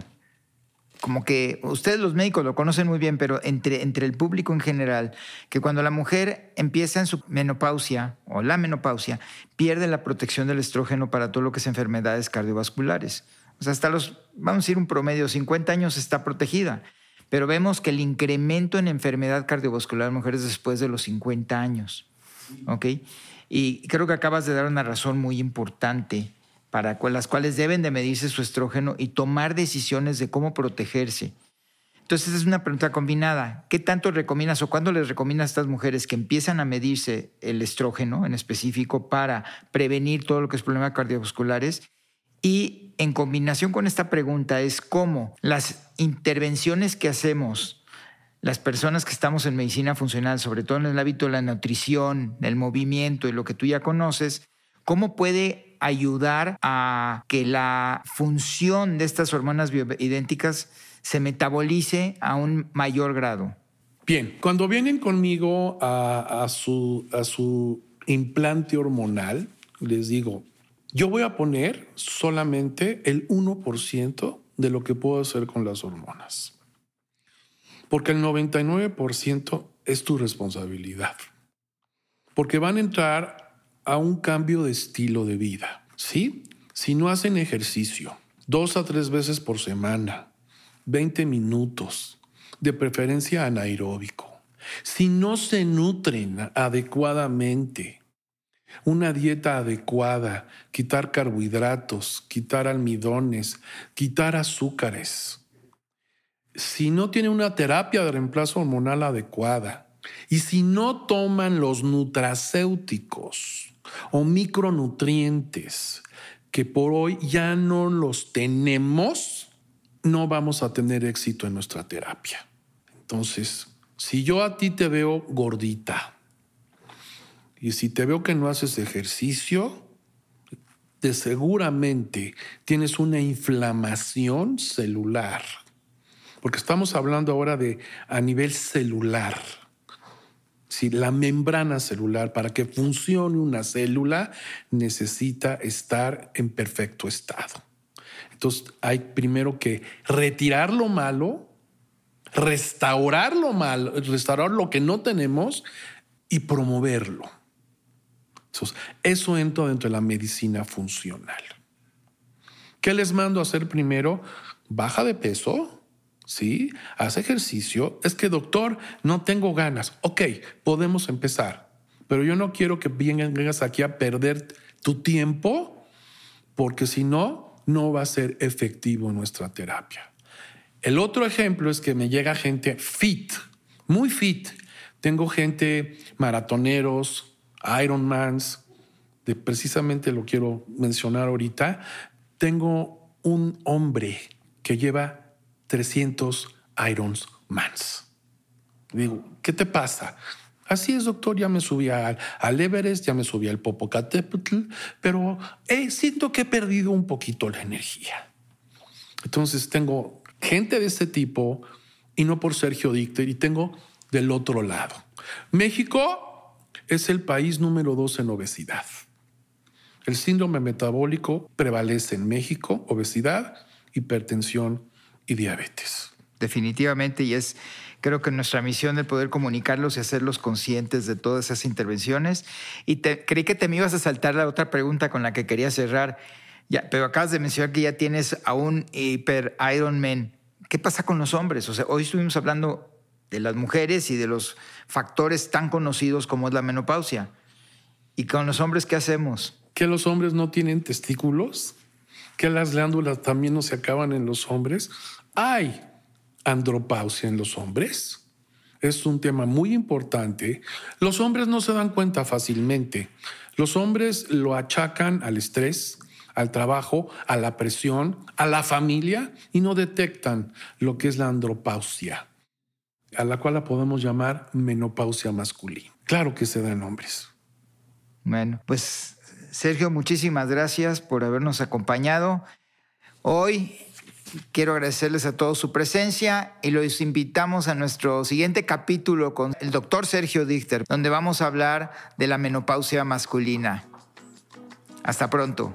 Como 1.05 1.23
que 1.23 1.61
ustedes 1.63 2.01
los 2.01 2.15
médicos 2.15 2.47
lo 2.47 2.55
conocen 2.55 2.87
muy 2.87 2.99
bien, 2.99 3.19
pero 3.19 3.39
entre, 3.45 3.83
entre 3.83 4.07
el 4.07 4.15
público 4.15 4.55
en 4.55 4.61
general, 4.61 5.13
que 5.51 5.61
cuando 5.61 5.83
la 5.83 5.91
mujer 5.91 6.55
empieza 6.57 6.99
en 6.99 7.07
su 7.07 7.23
menopausia 7.29 8.17
o 8.25 8.41
la 8.41 8.57
menopausia, 8.57 9.21
pierde 9.55 9.87
la 9.87 10.03
protección 10.03 10.49
del 10.49 10.61
estrógeno 10.61 11.11
para 11.11 11.31
todo 11.31 11.45
lo 11.45 11.53
que 11.53 11.59
es 11.59 11.67
enfermedades 11.67 12.31
cardiovasculares. 12.31 13.25
O 13.61 13.65
sea, 13.65 13.73
hasta 13.73 13.91
los, 13.91 14.17
vamos 14.35 14.65
a 14.65 14.65
decir 14.65 14.79
un 14.79 14.87
promedio, 14.87 15.29
50 15.29 15.71
años 15.71 15.99
está 15.99 16.25
protegida. 16.25 16.83
Pero 17.29 17.47
vemos 17.47 17.83
que 17.83 17.91
el 17.91 18.01
incremento 18.01 18.79
en 18.79 18.89
enfermedad 18.89 19.45
cardiovascular 19.47 20.09
en 20.09 20.15
mujeres 20.15 20.43
después 20.43 20.81
de 20.81 20.89
los 20.89 21.03
50 21.03 21.61
años. 21.61 22.07
¿Ok? 22.67 22.87
Y 23.51 23.87
creo 23.89 24.07
que 24.07 24.15
acabas 24.15 24.47
de 24.47 24.55
dar 24.55 24.65
una 24.65 24.83
razón 24.83 25.19
muy 25.19 25.39
importante 25.39 26.33
para 26.75 26.99
las 27.09 27.29
cuales 27.29 27.57
deben 27.57 27.83
de 27.83 27.93
medirse 27.93 28.29
su 28.29 28.43
estrógeno 28.43 28.97
y 28.99 29.11
tomar 29.11 29.55
decisiones 29.55 30.19
de 30.19 30.29
cómo 30.29 30.55
protegerse. 30.55 31.33
Entonces 32.01 32.35
es 32.35 32.47
una 32.47 32.65
pregunta 32.65 32.91
combinada. 32.91 33.65
¿Qué 33.71 33.79
tanto 33.79 34.11
recomiendas 34.11 34.61
o 34.61 34.69
cuándo 34.69 34.91
les 34.91 35.09
recomiendas 35.09 35.45
a 35.45 35.53
estas 35.53 35.67
mujeres 35.69 36.09
que 36.09 36.17
empiezan 36.17 36.59
a 36.59 36.65
medirse 36.65 37.31
el 37.43 37.63
estrógeno 37.63 38.27
en 38.27 38.35
específico 38.35 39.09
para 39.09 39.45
prevenir 39.71 40.25
todo 40.25 40.41
lo 40.41 40.49
que 40.49 40.57
es 40.57 40.65
problemas 40.65 40.91
cardiovasculares? 40.91 41.93
Y 42.43 42.97
en 42.99 43.13
combinación 43.13 43.71
con 43.71 43.87
esta 43.87 44.11
pregunta 44.11 44.61
es 44.61 44.81
cómo 44.81 45.37
las 45.43 45.93
intervenciones 45.97 46.97
que 46.97 47.09
hacemos, 47.09 47.85
las 48.41 48.59
personas 48.59 49.05
que 49.05 49.13
estamos 49.13 49.47
en 49.47 49.55
medicina 49.55 49.95
funcional, 49.95 50.41
sobre 50.41 50.65
todo 50.65 50.79
en 50.79 50.87
el 50.87 50.99
hábito 50.99 51.27
de 51.27 51.33
la 51.33 51.43
nutrición, 51.43 52.37
el 52.43 52.57
movimiento 52.57 53.29
y 53.29 53.33
lo 53.33 53.45
que 53.45 53.55
tú 53.55 53.65
ya 53.65 53.79
conoces, 53.79 54.49
cómo 54.85 55.15
puede 55.15 55.64
ayudar 55.81 56.59
a 56.63 57.25
que 57.29 57.45
la 57.45 58.03
función 58.05 58.99
de 58.99 59.05
estas 59.05 59.33
hormonas 59.35 59.71
bioidénticas 59.71 60.71
se 61.03 61.21
metabolice 61.21 62.17
a 62.21 62.35
un 62.35 62.71
mayor 62.73 63.15
grado. 63.15 63.55
Bien, 64.07 64.37
cuando 64.41 64.69
vienen 64.69 64.99
conmigo 64.99 65.79
a, 65.81 66.47
su, 66.49 67.09
a 67.13 67.25
su 67.25 67.83
implante 68.07 68.77
hormonal, 68.77 69.49
les 69.81 70.09
digo, 70.09 70.45
yo 70.93 71.09
voy 71.09 71.23
a 71.23 71.37
poner 71.37 71.89
solamente 71.95 73.03
el 73.05 73.27
1% 73.29 74.39
de 74.57 74.71
lo 74.71 74.85
que 74.85 74.95
puedo 74.95 75.21
hacer 75.21 75.47
con 75.47 75.65
las 75.65 75.85
hormonas. 75.85 76.59
Porque 77.89 78.13
el 78.13 78.23
99% 78.23 79.67
es 79.85 80.05
tu 80.05 80.19
responsabilidad. 80.19 81.17
Porque 82.35 82.59
van 82.59 82.77
a 82.77 82.81
entrar 82.81 83.44
a 83.85 83.97
un 83.97 84.17
cambio 84.17 84.63
de 84.63 84.73
estilo 84.73 85.25
de 85.25 85.37
vida. 85.37 85.87
¿Sí? 85.97 86.45
Si 86.73 86.95
no 86.95 87.09
hacen 87.09 87.37
ejercicio 87.37 88.17
dos 88.47 88.77
a 88.77 88.85
tres 88.85 89.11
veces 89.11 89.41
por 89.41 89.59
semana, 89.59 90.29
20 90.87 91.25
minutos, 91.27 92.19
de 92.61 92.73
preferencia 92.73 93.47
anaeróbico, 93.47 94.41
si 94.83 95.09
no 95.09 95.37
se 95.37 95.65
nutren 95.65 96.51
adecuadamente, 96.55 98.01
una 98.85 99.13
dieta 99.13 99.59
adecuada, 99.59 100.49
quitar 100.73 101.11
carbohidratos, 101.13 102.25
quitar 102.29 102.67
almidones, 102.67 103.61
quitar 103.95 104.37
azúcares, 104.37 105.45
si 106.55 106.91
no 106.91 107.11
tienen 107.11 107.33
una 107.33 107.55
terapia 107.55 108.05
de 108.05 108.13
reemplazo 108.13 108.61
hormonal 108.61 109.03
adecuada 109.03 109.89
y 110.29 110.39
si 110.41 110.63
no 110.63 111.07
toman 111.07 111.61
los 111.61 111.83
nutracéuticos, 111.83 113.74
o 114.11 114.25
micronutrientes 114.25 116.03
que 116.51 116.65
por 116.65 116.93
hoy 116.93 117.19
ya 117.21 117.57
no 117.57 117.91
los 117.91 118.33
tenemos, 118.33 119.49
no 120.03 120.29
vamos 120.29 120.63
a 120.63 120.73
tener 120.73 121.05
éxito 121.05 121.47
en 121.47 121.55
nuestra 121.55 121.89
terapia. 121.89 122.47
Entonces, 123.01 123.67
si 123.97 124.23
yo 124.23 124.43
a 124.43 124.57
ti 124.57 124.71
te 124.71 124.89
veo 124.89 125.25
gordita 125.29 126.15
y 127.61 127.73
si 127.73 127.89
te 127.89 128.07
veo 128.07 128.23
que 128.23 128.35
no 128.35 128.49
haces 128.49 128.79
ejercicio, 128.79 129.83
de 131.01 131.13
seguramente 131.13 132.35
tienes 132.65 132.99
una 132.99 133.21
inflamación 133.21 134.59
celular. 134.59 135.43
Porque 136.41 136.59
estamos 136.59 136.95
hablando 136.95 137.33
ahora 137.33 137.57
de 137.57 137.79
a 138.09 138.21
nivel 138.21 138.53
celular. 138.53 139.39
Si 140.75 140.91
la 140.91 141.13
membrana 141.13 141.79
celular, 141.79 142.33
para 142.33 142.51
que 142.51 142.65
funcione 142.65 143.39
una 143.39 143.63
célula, 143.63 144.33
necesita 144.73 145.55
estar 145.55 146.33
en 146.35 146.51
perfecto 146.51 147.07
estado. 147.07 147.63
Entonces 148.33 148.75
hay 148.81 148.99
primero 148.99 149.61
que 149.61 149.83
retirar 150.05 150.73
lo 150.73 150.89
malo, 150.89 151.49
restaurar 152.35 153.37
lo 153.37 153.53
malo, 153.53 153.93
restaurar 154.01 154.51
lo 154.51 154.69
que 154.69 154.81
no 154.81 155.01
tenemos 155.01 155.63
y 156.29 156.41
promoverlo. 156.41 157.31
Entonces, 158.47 158.77
eso 159.05 159.39
entra 159.39 159.69
dentro 159.69 159.89
de 159.89 159.93
la 159.93 160.01
medicina 160.01 160.65
funcional. 160.65 161.45
¿Qué 162.81 162.95
les 162.95 163.13
mando 163.13 163.39
a 163.39 163.45
hacer 163.45 163.69
primero? 163.69 164.23
Baja 164.69 165.05
de 165.05 165.15
peso, 165.15 165.84
¿sí? 166.25 166.71
Haz 166.97 167.17
ejercicio. 167.17 168.01
Es 168.05 168.15
que, 168.15 168.29
doctor, 168.29 168.79
no 169.03 169.23
tengo 169.23 169.55
ganas. 169.55 169.99
Ok, 170.03 170.23
podemos 170.63 171.09
empezar. 171.09 171.73
Pero 172.07 172.23
yo 172.25 172.37
no 172.37 172.53
quiero 172.53 172.79
que 172.79 172.89
vengas 172.89 173.63
aquí 173.63 173.83
a 173.83 173.99
perder 173.99 174.49
tu 174.83 175.03
tiempo, 175.03 175.87
porque 176.55 176.87
si 176.87 177.05
no, 177.05 177.57
no 177.67 177.93
va 177.93 178.03
a 178.03 178.07
ser 178.07 178.37
efectivo 178.41 179.11
nuestra 179.13 179.53
terapia. 179.53 180.13
El 180.83 180.99
otro 180.99 181.25
ejemplo 181.25 181.71
es 181.71 181.81
que 181.81 181.95
me 181.95 182.11
llega 182.11 182.35
gente 182.35 182.77
fit, 182.77 183.33
muy 183.87 184.11
fit. 184.11 184.49
Tengo 185.01 185.29
gente 185.29 185.99
maratoneros, 186.19 187.39
Ironmans, 187.83 188.65
de 189.25 189.35
precisamente 189.35 190.13
lo 190.13 190.25
quiero 190.25 190.67
mencionar 190.69 191.29
ahorita. 191.29 191.81
Tengo 192.37 193.17
un 193.23 193.59
hombre 193.65 194.21
que 194.63 194.77
lleva 194.77 195.24
300 195.67 196.49
Ironmans. 196.89 198.07
Digo, 198.93 199.25
¿qué 199.43 199.53
te 199.53 199.67
pasa? 199.67 200.17
Así 200.67 200.93
es, 200.93 201.05
doctor, 201.05 201.39
ya 201.39 201.49
me 201.49 201.61
subí 201.61 201.91
al, 201.91 202.19
Everest, 202.61 203.05
ya 203.05 203.13
me 203.13 203.25
subí 203.25 203.49
al 203.49 203.59
Popocatépetl, 203.59 204.61
pero 205.01 205.39
eh, 205.69 205.91
siento 205.91 206.33
que 206.33 206.43
he 206.43 206.45
perdido 206.47 206.91
un 206.91 207.07
poquito 207.07 207.51
la 207.51 207.61
energía. 207.61 208.33
Entonces 209.25 209.69
tengo 209.69 210.23
gente 210.41 210.81
de 210.81 210.87
este 210.87 211.07
tipo, 211.07 211.63
y 212.17 212.25
no 212.25 212.41
por 212.41 212.55
Sergio 212.55 212.93
Dicter, 212.93 213.29
y 213.29 213.35
tengo 213.35 213.77
del 214.11 214.31
otro 214.31 214.63
lado. 214.63 214.95
México 215.51 216.57
es 216.89 217.09
el 217.09 217.23
país 217.23 217.61
número 217.61 217.95
dos 217.95 218.19
en 218.19 218.31
obesidad. 218.31 218.85
El 220.07 220.17
síndrome 220.17 220.61
metabólico 220.61 221.51
prevalece 221.57 222.15
en 222.15 222.29
México, 222.29 222.85
obesidad, 222.89 223.67
hipertensión 223.95 224.91
y 225.27 225.35
diabetes. 225.35 226.13
Definitivamente, 226.41 227.23
y 227.23 227.35
es 227.35 227.57
creo 228.05 228.21
que 228.21 228.31
nuestra 228.31 228.61
misión 228.61 228.97
de 228.97 229.05
poder 229.05 229.31
comunicarlos 229.31 229.97
y 229.97 230.01
hacerlos 230.01 230.39
conscientes 230.39 231.07
de 231.07 231.17
todas 231.17 231.47
esas 231.47 231.65
intervenciones. 231.65 232.45
Y 232.85 232.97
creí 232.97 233.45
que 233.45 233.55
te 233.55 233.67
me 233.67 233.77
ibas 233.77 233.95
a 233.95 233.99
saltar 233.99 234.35
la 234.35 234.47
otra 234.47 234.69
pregunta 234.69 235.09
con 235.09 235.23
la 235.23 235.33
que 235.33 235.47
quería 235.47 235.71
cerrar. 235.71 236.19
Ya, 236.69 236.91
pero 236.91 237.07
acabas 237.07 237.31
de 237.31 237.39
mencionar 237.39 237.73
que 237.73 237.81
ya 237.81 237.97
tienes 237.97 238.37
a 238.45 238.53
un 238.53 238.85
hiper 238.93 239.57
Ironman. 239.75 240.37
¿Qué 240.69 240.79
pasa 240.79 241.05
con 241.05 241.19
los 241.19 241.33
hombres? 241.33 241.67
O 241.71 241.75
sea, 241.75 241.87
hoy 241.89 242.03
estuvimos 242.03 242.37
hablando 242.37 242.91
de 243.31 243.41
las 243.41 243.55
mujeres 243.55 244.11
y 244.11 244.17
de 244.17 244.27
los 244.27 244.59
factores 244.87 245.51
tan 245.51 245.71
conocidos 245.71 246.27
como 246.27 246.49
es 246.49 246.53
la 246.53 246.61
menopausia. 246.61 247.31
¿Y 248.17 248.27
con 248.27 248.45
los 248.45 248.61
hombres 248.61 248.85
qué 248.85 248.97
hacemos? 248.97 249.59
¿Que 249.73 249.87
los 249.87 250.07
hombres 250.07 250.35
no 250.35 250.51
tienen 250.51 250.83
testículos? 250.83 251.75
¿Que 252.37 252.51
las 252.51 252.73
glándulas 252.73 253.23
también 253.23 253.55
no 253.55 253.63
se 253.63 253.77
acaban 253.77 254.13
en 254.13 254.27
los 254.27 254.51
hombres? 254.51 254.91
¿Hay 255.35 255.81
andropausia 256.45 257.29
en 257.29 257.37
los 257.37 257.57
hombres? 257.59 258.29
Es 258.81 259.07
un 259.07 259.21
tema 259.21 259.47
muy 259.47 259.73
importante. 259.73 260.61
Los 261.01 261.21
hombres 261.21 261.49
no 261.49 261.61
se 261.61 261.73
dan 261.73 261.89
cuenta 261.89 262.25
fácilmente. 262.25 263.09
Los 263.57 263.77
hombres 263.77 264.31
lo 264.31 264.55
achacan 264.57 265.23
al 265.23 265.37
estrés, 265.37 265.99
al 266.35 266.51
trabajo, 266.51 267.09
a 267.27 267.37
la 267.37 267.57
presión, 267.57 268.27
a 268.37 268.47
la 268.47 268.63
familia 268.63 269.33
y 269.53 269.61
no 269.61 269.75
detectan 269.75 270.53
lo 270.79 270.99
que 270.99 271.09
es 271.09 271.17
la 271.17 271.29
andropausia, 271.29 272.27
a 273.17 273.25
la 273.25 273.39
cual 273.39 273.55
la 273.55 273.65
podemos 273.65 274.03
llamar 274.03 274.51
menopausia 274.53 275.33
masculina. 275.33 275.95
Claro 276.05 276.35
que 276.35 276.47
se 276.47 276.61
da 276.61 276.73
en 276.73 276.83
hombres. 276.83 277.29
Bueno, 278.25 278.61
pues 278.67 279.17
Sergio, 279.55 279.89
muchísimas 279.89 280.49
gracias 280.49 281.01
por 281.01 281.23
habernos 281.23 281.61
acompañado. 281.61 282.43
Hoy 283.23 283.79
quiero 284.51 284.73
agradecerles 284.73 285.27
a 285.27 285.37
todos 285.37 285.59
su 285.59 285.71
presencia 285.71 286.55
y 286.61 286.73
los 286.73 287.01
invitamos 287.01 287.69
a 287.69 287.77
nuestro 287.77 288.25
siguiente 288.25 288.67
capítulo 288.67 289.33
con 289.33 289.55
el 289.61 289.71
doctor 289.71 290.07
Sergio 290.07 290.45
Dichter, 290.45 290.83
donde 290.89 291.09
vamos 291.09 291.41
a 291.41 291.47
hablar 291.47 291.93
de 292.19 292.27
la 292.27 292.37
menopausia 292.37 293.05
masculina. 293.05 293.85
Hasta 295.05 295.31
pronto. 295.31 295.73